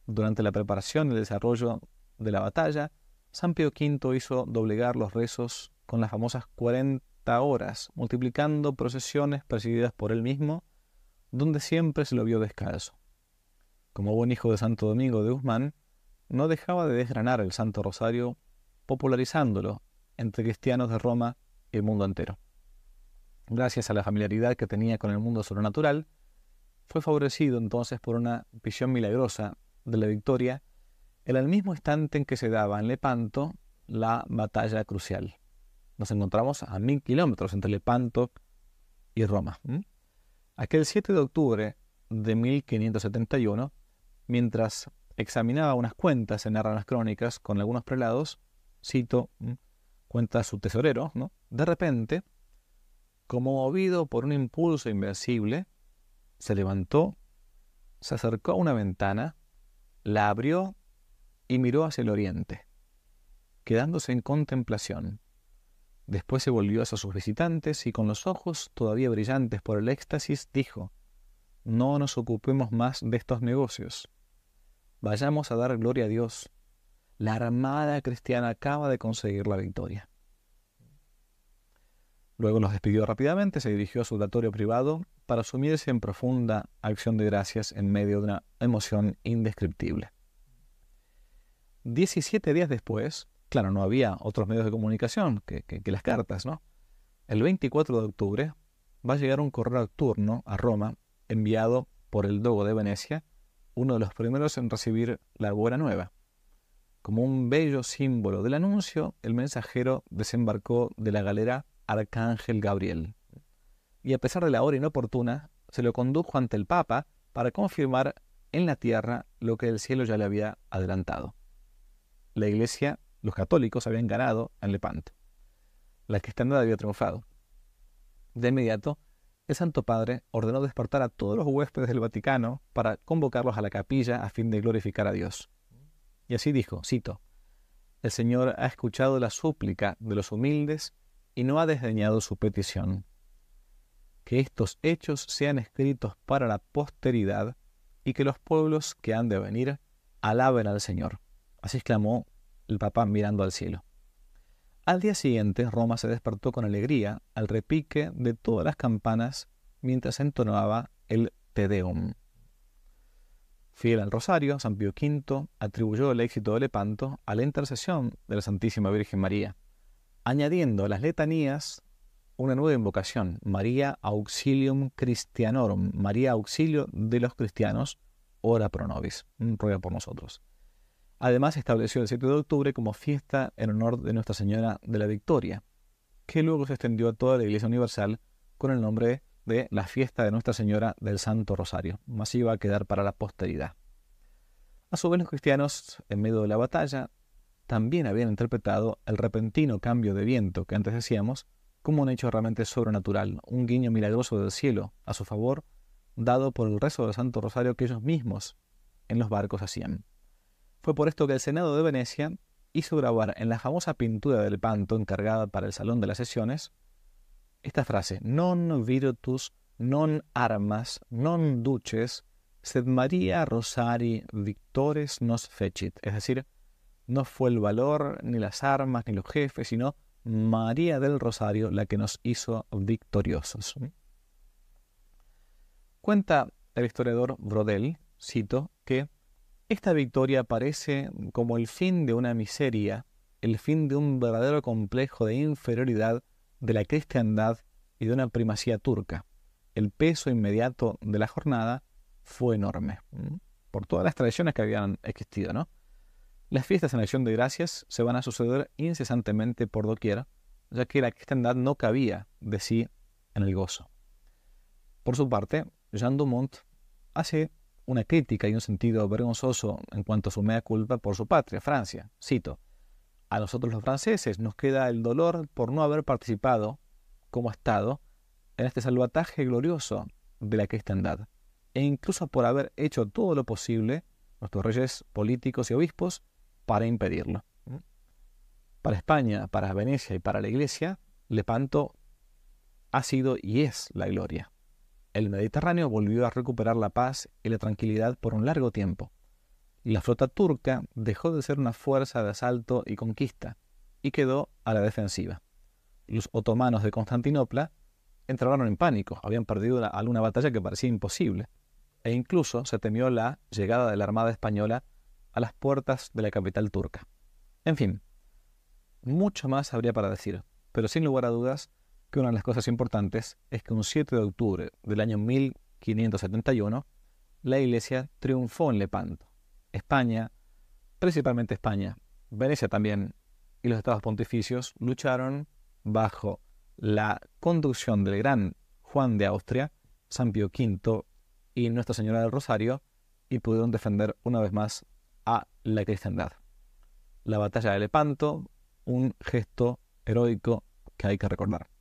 Durante 0.08 0.42
la 0.42 0.50
preparación 0.50 1.06
y 1.06 1.10
el 1.12 1.20
desarrollo 1.20 1.82
de 2.18 2.32
la 2.32 2.40
batalla, 2.40 2.90
San 3.30 3.54
Pío 3.54 3.68
V 3.68 4.16
hizo 4.16 4.44
doblegar 4.44 4.96
los 4.96 5.14
rezos 5.14 5.70
con 5.86 6.00
las 6.00 6.10
famosas 6.10 6.46
40 6.56 7.40
horas, 7.40 7.90
multiplicando 7.94 8.72
procesiones 8.72 9.44
presididas 9.44 9.92
por 9.92 10.10
él 10.10 10.22
mismo, 10.22 10.64
donde 11.30 11.60
siempre 11.60 12.04
se 12.04 12.16
lo 12.16 12.24
vio 12.24 12.40
descalzo. 12.40 12.98
Como 13.92 14.16
buen 14.16 14.32
hijo 14.32 14.50
de 14.50 14.58
Santo 14.58 14.88
Domingo 14.88 15.22
de 15.22 15.30
Guzmán, 15.30 15.74
no 16.30 16.48
dejaba 16.48 16.86
de 16.86 16.94
desgranar 16.94 17.40
el 17.40 17.52
Santo 17.52 17.82
Rosario, 17.82 18.38
popularizándolo 18.86 19.82
entre 20.16 20.44
cristianos 20.44 20.88
de 20.88 20.98
Roma 20.98 21.36
y 21.72 21.76
el 21.76 21.82
mundo 21.82 22.04
entero. 22.04 22.38
gracias 23.48 23.90
a 23.90 23.94
la 23.94 24.04
familiaridad 24.04 24.54
que 24.54 24.68
tenía 24.68 24.96
con 24.96 25.10
el 25.10 25.18
mundo 25.18 25.42
sobrenatural, 25.42 26.06
fue 26.86 27.02
favorecido 27.02 27.58
entonces 27.58 27.98
por 27.98 28.14
una 28.14 28.46
visión 28.52 28.92
milagrosa 28.92 29.58
de 29.84 29.98
la 29.98 30.06
victoria 30.06 30.62
en 31.24 31.36
el 31.36 31.48
mismo 31.48 31.72
instante 31.72 32.18
en 32.18 32.24
que 32.24 32.36
se 32.36 32.48
daba 32.48 32.78
en 32.78 32.86
Lepanto 32.86 33.54
la 33.86 34.24
batalla 34.28 34.84
crucial. 34.84 35.36
Nos 35.96 36.12
encontramos 36.12 36.62
a 36.62 36.78
mil 36.78 37.02
kilómetros 37.02 37.52
entre 37.52 37.70
Lepanto 37.70 38.30
y 39.14 39.26
Roma. 39.26 39.58
Aquel 40.56 40.86
7 40.86 41.12
de 41.12 41.18
octubre 41.18 41.76
de 42.08 42.34
1571, 42.36 43.72
mientras 44.26 44.90
examinaba 45.20 45.74
unas 45.74 45.94
cuentas, 45.94 46.42
se 46.42 46.50
narran 46.50 46.74
las 46.74 46.84
crónicas, 46.84 47.38
con 47.38 47.58
algunos 47.58 47.84
prelados, 47.84 48.40
cito, 48.84 49.30
cuenta 50.08 50.42
su 50.42 50.58
tesorero, 50.58 51.12
¿no? 51.14 51.32
De 51.50 51.64
repente, 51.64 52.22
como 53.26 53.52
movido 53.52 54.06
por 54.06 54.24
un 54.24 54.32
impulso 54.32 54.90
invencible, 54.90 55.66
se 56.38 56.54
levantó, 56.54 57.16
se 58.00 58.14
acercó 58.14 58.52
a 58.52 58.56
una 58.56 58.72
ventana, 58.72 59.36
la 60.02 60.28
abrió 60.28 60.74
y 61.46 61.58
miró 61.58 61.84
hacia 61.84 62.02
el 62.02 62.08
oriente, 62.08 62.66
quedándose 63.64 64.12
en 64.12 64.20
contemplación. 64.20 65.20
Después 66.06 66.42
se 66.42 66.50
volvió 66.50 66.82
hacia 66.82 66.98
sus 66.98 67.14
visitantes 67.14 67.86
y 67.86 67.92
con 67.92 68.08
los 68.08 68.26
ojos 68.26 68.72
todavía 68.74 69.10
brillantes 69.10 69.62
por 69.62 69.78
el 69.78 69.88
éxtasis 69.88 70.48
dijo, 70.52 70.92
No 71.62 71.98
nos 72.00 72.18
ocupemos 72.18 72.72
más 72.72 72.98
de 73.00 73.16
estos 73.16 73.42
negocios. 73.42 74.10
Vayamos 75.00 75.50
a 75.50 75.56
dar 75.56 75.76
gloria 75.78 76.04
a 76.04 76.08
Dios. 76.08 76.50
La 77.16 77.34
armada 77.34 78.00
cristiana 78.02 78.48
acaba 78.48 78.88
de 78.88 78.98
conseguir 78.98 79.46
la 79.46 79.56
victoria. 79.56 80.08
Luego 82.36 82.60
los 82.60 82.72
despidió 82.72 83.04
rápidamente, 83.04 83.60
se 83.60 83.70
dirigió 83.70 84.00
a 84.00 84.04
su 84.04 84.14
oratorio 84.14 84.50
privado 84.50 85.02
para 85.26 85.44
sumirse 85.44 85.90
en 85.90 86.00
profunda 86.00 86.70
acción 86.82 87.16
de 87.16 87.26
gracias 87.26 87.72
en 87.72 87.92
medio 87.92 88.18
de 88.18 88.24
una 88.24 88.44
emoción 88.58 89.18
indescriptible. 89.22 90.10
Diecisiete 91.84 92.52
días 92.52 92.68
después, 92.68 93.28
claro, 93.48 93.70
no 93.70 93.82
había 93.82 94.16
otros 94.20 94.48
medios 94.48 94.64
de 94.64 94.70
comunicación 94.70 95.42
que, 95.46 95.82
las 95.84 96.02
cartas, 96.02 96.44
¿no? 96.44 96.62
El 97.26 97.42
24 97.42 98.00
de 98.00 98.06
octubre 98.06 98.54
va 99.08 99.14
a 99.14 99.18
llegar 99.18 99.40
un 99.40 99.50
correo 99.50 99.80
nocturno 99.80 100.42
a 100.46 100.56
Roma 100.56 100.94
enviado 101.28 101.88
por 102.10 102.26
el 102.26 102.42
Dogo 102.42 102.64
de 102.64 102.74
Venecia, 102.74 103.24
uno 103.74 103.94
de 103.94 104.00
los 104.00 104.14
primeros 104.14 104.58
en 104.58 104.70
recibir 104.70 105.20
la 105.34 105.52
buena 105.52 105.76
nueva. 105.76 106.12
Como 107.02 107.22
un 107.22 107.48
bello 107.48 107.82
símbolo 107.82 108.42
del 108.42 108.54
anuncio, 108.54 109.14
el 109.22 109.34
mensajero 109.34 110.04
desembarcó 110.10 110.90
de 110.96 111.12
la 111.12 111.22
galera 111.22 111.66
Arcángel 111.86 112.60
Gabriel. 112.60 113.14
Y 114.02 114.12
a 114.12 114.18
pesar 114.18 114.44
de 114.44 114.50
la 114.50 114.62
hora 114.62 114.76
inoportuna, 114.76 115.50
se 115.68 115.82
lo 115.82 115.92
condujo 115.92 116.36
ante 116.36 116.56
el 116.56 116.66
Papa 116.66 117.06
para 117.32 117.50
confirmar 117.50 118.14
en 118.52 118.66
la 118.66 118.76
tierra 118.76 119.26
lo 119.38 119.56
que 119.56 119.68
el 119.68 119.78
cielo 119.78 120.04
ya 120.04 120.16
le 120.16 120.24
había 120.24 120.58
adelantado. 120.70 121.34
La 122.34 122.48
Iglesia, 122.48 122.98
los 123.22 123.34
católicos, 123.34 123.86
habían 123.86 124.06
ganado 124.06 124.52
en 124.60 124.72
Lepanto. 124.72 125.12
La 126.06 126.20
cristiandad 126.20 126.60
había 126.60 126.76
triunfado. 126.76 127.24
De 128.34 128.48
inmediato, 128.48 128.98
el 129.50 129.56
Santo 129.56 129.82
Padre 129.82 130.22
ordenó 130.30 130.60
despertar 130.62 131.02
a 131.02 131.08
todos 131.08 131.36
los 131.36 131.44
huéspedes 131.44 131.88
del 131.88 131.98
Vaticano 131.98 132.62
para 132.72 132.98
convocarlos 132.98 133.58
a 133.58 133.62
la 133.62 133.68
capilla 133.68 134.22
a 134.22 134.30
fin 134.30 134.48
de 134.48 134.60
glorificar 134.60 135.08
a 135.08 135.12
Dios. 135.12 135.50
Y 136.28 136.36
así 136.36 136.52
dijo, 136.52 136.82
cito, 136.84 137.20
El 138.00 138.12
Señor 138.12 138.54
ha 138.56 138.66
escuchado 138.66 139.18
la 139.18 139.28
súplica 139.28 139.96
de 139.98 140.14
los 140.14 140.30
humildes 140.30 140.94
y 141.34 141.42
no 141.42 141.58
ha 141.58 141.66
desdeñado 141.66 142.20
su 142.20 142.36
petición. 142.36 143.04
Que 144.22 144.38
estos 144.38 144.78
hechos 144.82 145.26
sean 145.28 145.58
escritos 145.58 146.16
para 146.26 146.46
la 146.46 146.58
posteridad 146.58 147.56
y 148.04 148.12
que 148.12 148.22
los 148.22 148.38
pueblos 148.38 148.94
que 148.94 149.14
han 149.14 149.28
de 149.28 149.40
venir 149.40 149.80
alaben 150.20 150.68
al 150.68 150.80
Señor. 150.80 151.18
Así 151.60 151.78
exclamó 151.78 152.24
el 152.68 152.78
Papa 152.78 153.04
mirando 153.04 153.42
al 153.42 153.50
cielo. 153.50 153.84
Al 154.86 155.00
día 155.00 155.14
siguiente, 155.14 155.68
Roma 155.70 155.96
se 155.96 156.08
despertó 156.08 156.52
con 156.52 156.64
alegría 156.64 157.22
al 157.34 157.48
repique 157.48 158.10
de 158.14 158.34
todas 158.34 158.64
las 158.64 158.76
campanas 158.76 159.48
mientras 159.80 160.20
entonaba 160.20 160.90
el 161.08 161.32
Te 161.52 161.68
Deum. 161.68 162.14
Fiel 163.72 164.00
al 164.00 164.10
rosario, 164.10 164.58
San 164.58 164.76
Pío 164.76 164.90
V 164.90 165.46
atribuyó 165.58 166.12
el 166.12 166.20
éxito 166.20 166.54
de 166.54 166.60
Lepanto 166.60 167.20
a 167.24 167.34
la 167.34 167.42
intercesión 167.42 168.14
de 168.28 168.36
la 168.36 168.42
Santísima 168.42 168.90
Virgen 168.90 169.20
María 169.20 169.56
añadiendo 170.24 170.84
a 170.84 170.88
las 170.88 171.00
letanías 171.00 171.82
una 172.36 172.54
nueva 172.54 172.74
invocación, 172.74 173.38
María 173.44 173.98
Auxilium 174.00 174.90
Christianorum, 174.94 175.90
María 175.94 176.32
Auxilio 176.32 176.86
de 176.92 177.20
los 177.20 177.34
cristianos, 177.34 177.98
ora 178.40 178.68
pro 178.70 178.86
nobis, 178.86 179.26
ruega 179.38 179.78
por 179.78 179.92
nosotros. 179.92 180.40
Además 181.22 181.58
estableció 181.58 182.00
el 182.00 182.08
7 182.08 182.26
de 182.26 182.32
octubre 182.32 182.72
como 182.72 182.94
fiesta 182.94 183.52
en 183.58 183.68
honor 183.68 184.00
de 184.00 184.14
Nuestra 184.14 184.34
Señora 184.34 184.80
de 184.82 184.98
la 184.98 185.04
Victoria, 185.04 185.62
que 186.24 186.42
luego 186.42 186.66
se 186.66 186.72
extendió 186.72 187.10
a 187.10 187.12
toda 187.12 187.36
la 187.36 187.44
Iglesia 187.44 187.68
Universal 187.68 188.20
con 188.56 188.70
el 188.70 188.80
nombre 188.80 189.22
de 189.44 189.68
la 189.70 189.86
fiesta 189.86 190.24
de 190.24 190.30
Nuestra 190.30 190.54
Señora 190.54 190.96
del 190.98 191.18
Santo 191.18 191.56
Rosario, 191.56 192.00
más 192.06 192.34
iba 192.34 192.52
a 192.52 192.56
quedar 192.56 192.86
para 192.86 193.04
la 193.04 193.12
posteridad. 193.12 193.76
A 194.90 194.96
su 194.96 195.10
vez 195.10 195.18
los 195.18 195.28
cristianos, 195.28 196.02
en 196.08 196.22
medio 196.22 196.40
de 196.40 196.48
la 196.48 196.56
batalla, 196.56 197.10
también 197.66 198.06
habían 198.06 198.30
interpretado 198.30 198.98
el 199.04 199.18
repentino 199.18 199.78
cambio 199.78 200.14
de 200.14 200.24
viento 200.24 200.64
que 200.64 200.74
antes 200.74 200.94
decíamos 200.94 201.46
como 201.82 202.00
un 202.00 202.08
hecho 202.08 202.30
realmente 202.30 202.64
sobrenatural, 202.64 203.40
un 203.46 203.66
guiño 203.66 203.90
milagroso 203.90 204.40
del 204.40 204.52
cielo 204.52 204.94
a 205.04 205.12
su 205.12 205.26
favor, 205.26 205.64
dado 206.16 206.52
por 206.52 206.66
el 206.66 206.80
rezo 206.80 207.04
del 207.04 207.14
Santo 207.14 207.42
Rosario 207.42 207.74
que 207.74 207.84
ellos 207.84 208.00
mismos 208.00 208.56
en 209.08 209.18
los 209.18 209.28
barcos 209.28 209.60
hacían. 209.60 210.06
Fue 210.82 210.94
por 210.94 211.08
esto 211.08 211.26
que 211.26 211.34
el 211.34 211.40
Senado 211.40 211.76
de 211.76 211.82
Venecia 211.82 212.32
hizo 212.72 212.96
grabar 212.96 213.34
en 213.36 213.48
la 213.48 213.58
famosa 213.58 213.94
pintura 213.94 214.42
del 214.42 214.58
Panto 214.58 214.96
encargada 214.96 215.46
para 215.46 215.66
el 215.66 215.72
Salón 215.72 216.00
de 216.00 216.06
las 216.06 216.18
Sesiones 216.18 216.72
esta 217.62 217.84
frase, 217.84 218.18
non 218.22 218.82
virtus, 218.84 219.52
non 219.76 220.20
armas, 220.32 220.98
non 221.10 221.62
duces, 221.62 222.24
sed 222.62 222.86
Maria 222.86 223.44
Rosari 223.44 224.24
victores 224.32 225.20
nos 225.20 225.48
fecit, 225.48 225.98
es 226.02 226.14
decir, 226.14 226.46
no 227.06 227.24
fue 227.24 227.50
el 227.50 227.58
valor, 227.58 228.18
ni 228.22 228.38
las 228.38 228.62
armas, 228.62 229.04
ni 229.06 229.12
los 229.12 229.26
jefes, 229.26 229.68
sino 229.68 229.94
María 230.24 231.00
del 231.00 231.18
Rosario 231.18 231.70
la 231.70 231.86
que 231.86 231.98
nos 231.98 232.20
hizo 232.22 232.66
victoriosos. 232.70 233.74
Cuenta 236.00 236.48
el 236.74 236.84
historiador 236.84 237.36
Brodel, 237.38 237.98
cito, 238.18 238.70
que 238.84 239.08
esta 239.70 239.92
victoria 239.92 240.42
parece 240.42 241.10
como 241.32 241.56
el 241.56 241.68
fin 241.68 242.04
de 242.04 242.12
una 242.12 242.34
miseria, 242.34 243.06
el 243.40 243.56
fin 243.56 243.86
de 243.86 243.94
un 243.94 244.18
verdadero 244.18 244.62
complejo 244.62 245.26
de 245.26 245.36
inferioridad 245.36 246.24
de 246.58 246.74
la 246.74 246.84
cristiandad 246.84 247.60
y 248.00 248.06
de 248.06 248.12
una 248.12 248.26
primacía 248.26 248.78
turca. 248.78 249.26
El 249.76 249.92
peso 249.92 250.28
inmediato 250.28 250.98
de 251.00 251.20
la 251.20 251.28
jornada 251.28 251.84
fue 252.24 252.56
enorme, 252.56 252.98
por 253.70 253.86
todas 253.86 254.04
las 254.04 254.16
tradiciones 254.16 254.54
que 254.54 254.62
habían 254.62 254.98
existido, 255.04 255.52
¿no? 255.52 255.68
Las 256.48 256.66
fiestas 256.66 256.92
en 256.92 257.00
acción 257.00 257.22
de 257.22 257.32
gracias 257.32 257.86
se 257.88 258.02
van 258.02 258.16
a 258.16 258.22
suceder 258.22 258.72
incesantemente 258.76 259.68
por 259.68 259.86
doquier, 259.86 260.26
ya 260.70 260.84
que 260.86 261.00
la 261.00 261.12
cristiandad 261.12 261.54
no 261.54 261.76
cabía 261.76 262.26
de 262.40 262.58
sí 262.58 262.88
en 263.34 263.44
el 263.44 263.54
gozo. 263.54 263.88
Por 265.04 265.14
su 265.14 265.28
parte, 265.28 265.64
Jean 265.92 266.16
Dumont 266.16 266.56
hace 267.14 267.52
una 267.90 268.04
crítica 268.04 268.46
y 268.46 268.54
un 268.54 268.60
sentido 268.60 269.08
vergonzoso 269.08 269.80
en 269.90 270.04
cuanto 270.04 270.28
a 270.28 270.32
su 270.32 270.42
mea 270.44 270.62
culpa 270.62 270.98
por 270.98 271.16
su 271.16 271.26
patria, 271.26 271.60
Francia. 271.60 272.08
Cito, 272.22 272.60
a 273.28 273.40
nosotros 273.40 273.72
los 273.72 273.82
franceses 273.82 274.38
nos 274.38 274.54
queda 274.54 274.88
el 274.88 275.02
dolor 275.02 275.48
por 275.54 275.72
no 275.72 275.82
haber 275.82 276.04
participado 276.04 276.78
como 277.30 277.50
Estado 277.50 278.00
en 278.56 278.66
este 278.66 278.80
salvataje 278.80 279.44
glorioso 279.44 280.06
de 280.38 280.56
la 280.56 280.68
cristiandad, 280.68 281.26
e 281.74 281.82
incluso 281.82 282.28
por 282.28 282.44
haber 282.44 282.72
hecho 282.76 283.06
todo 283.06 283.34
lo 283.34 283.42
posible, 283.42 284.04
nuestros 284.40 284.64
reyes 284.64 285.04
políticos 285.12 285.70
y 285.70 285.74
obispos, 285.74 286.22
para 286.66 286.86
impedirlo. 286.86 287.44
Para 288.82 288.96
España, 288.96 289.48
para 289.48 289.74
Venecia 289.74 290.14
y 290.14 290.20
para 290.20 290.40
la 290.40 290.48
Iglesia, 290.48 291.00
Lepanto 291.28 291.94
ha 292.92 293.02
sido 293.02 293.36
y 293.40 293.62
es 293.62 293.88
la 293.94 294.06
gloria. 294.06 294.52
El 295.12 295.28
Mediterráneo 295.28 295.88
volvió 295.88 296.24
a 296.24 296.30
recuperar 296.30 296.76
la 296.76 296.90
paz 296.90 297.28
y 297.42 297.48
la 297.48 297.58
tranquilidad 297.58 298.16
por 298.16 298.32
un 298.32 298.46
largo 298.46 298.70
tiempo. 298.70 299.10
La 299.82 300.00
flota 300.00 300.28
turca 300.28 300.84
dejó 300.94 301.32
de 301.32 301.42
ser 301.42 301.58
una 301.58 301.72
fuerza 301.72 302.22
de 302.22 302.30
asalto 302.30 302.84
y 302.86 302.94
conquista 302.94 303.56
y 304.02 304.12
quedó 304.12 304.50
a 304.64 304.72
la 304.72 304.80
defensiva. 304.80 305.42
Los 306.06 306.28
otomanos 306.32 306.84
de 306.84 306.92
Constantinopla 306.92 307.72
entraron 308.28 308.66
en 308.66 308.76
pánico, 308.76 309.18
habían 309.24 309.46
perdido 309.46 309.84
alguna 309.92 310.20
batalla 310.20 310.52
que 310.52 310.60
parecía 310.60 310.88
imposible, 310.88 311.48
e 312.04 312.12
incluso 312.12 312.64
se 312.64 312.78
temió 312.78 313.10
la 313.10 313.40
llegada 313.50 313.90
de 313.90 313.96
la 313.96 314.04
Armada 314.04 314.30
Española 314.30 314.84
a 315.32 315.40
las 315.40 315.52
puertas 315.54 316.10
de 316.14 316.22
la 316.22 316.30
capital 316.30 316.70
turca. 316.70 317.06
En 317.64 317.76
fin, 317.76 318.00
mucho 319.02 319.48
más 319.48 319.74
habría 319.74 319.92
para 319.92 320.10
decir, 320.10 320.44
pero 320.72 320.86
sin 320.86 321.04
lugar 321.04 321.24
a 321.24 321.30
dudas, 321.30 321.70
que 322.10 322.20
una 322.20 322.30
de 322.30 322.34
las 322.34 322.42
cosas 322.42 322.66
importantes 322.68 323.38
es 323.50 323.62
que 323.62 323.72
un 323.72 323.84
7 323.84 324.16
de 324.16 324.22
octubre 324.22 324.70
del 324.82 325.00
año 325.00 325.18
1571 325.18 326.86
la 327.42 327.58
iglesia 327.58 328.10
triunfó 328.18 328.70
en 328.70 328.78
Lepanto. 328.78 329.26
España, 329.72 330.32
principalmente 330.98 331.54
España, 331.54 331.96
Venecia 332.30 332.68
también 332.68 333.14
y 333.62 333.68
los 333.68 333.78
estados 333.78 334.02
pontificios 334.02 334.74
lucharon 334.78 335.48
bajo 335.84 336.40
la 336.76 337.20
conducción 337.40 338.04
del 338.04 338.18
gran 338.18 338.54
Juan 338.82 339.16
de 339.18 339.26
Austria, 339.26 339.72
San 340.08 340.32
Pío 340.32 340.46
V 340.46 341.04
y 341.54 341.70
Nuestra 341.70 341.94
Señora 341.94 342.20
del 342.20 342.30
Rosario 342.30 342.82
y 343.28 343.38
pudieron 343.38 343.70
defender 343.70 344.16
una 344.22 344.40
vez 344.40 344.52
más 344.52 344.84
a 345.24 345.46
la 345.62 345.84
cristiandad. 345.84 346.32
La 347.24 347.38
batalla 347.38 347.72
de 347.72 347.78
Lepanto, 347.78 348.50
un 348.84 349.14
gesto 349.20 349.78
heroico 350.04 350.64
que 350.96 351.06
hay 351.06 351.18
que 351.18 351.28
recordar. 351.28 351.68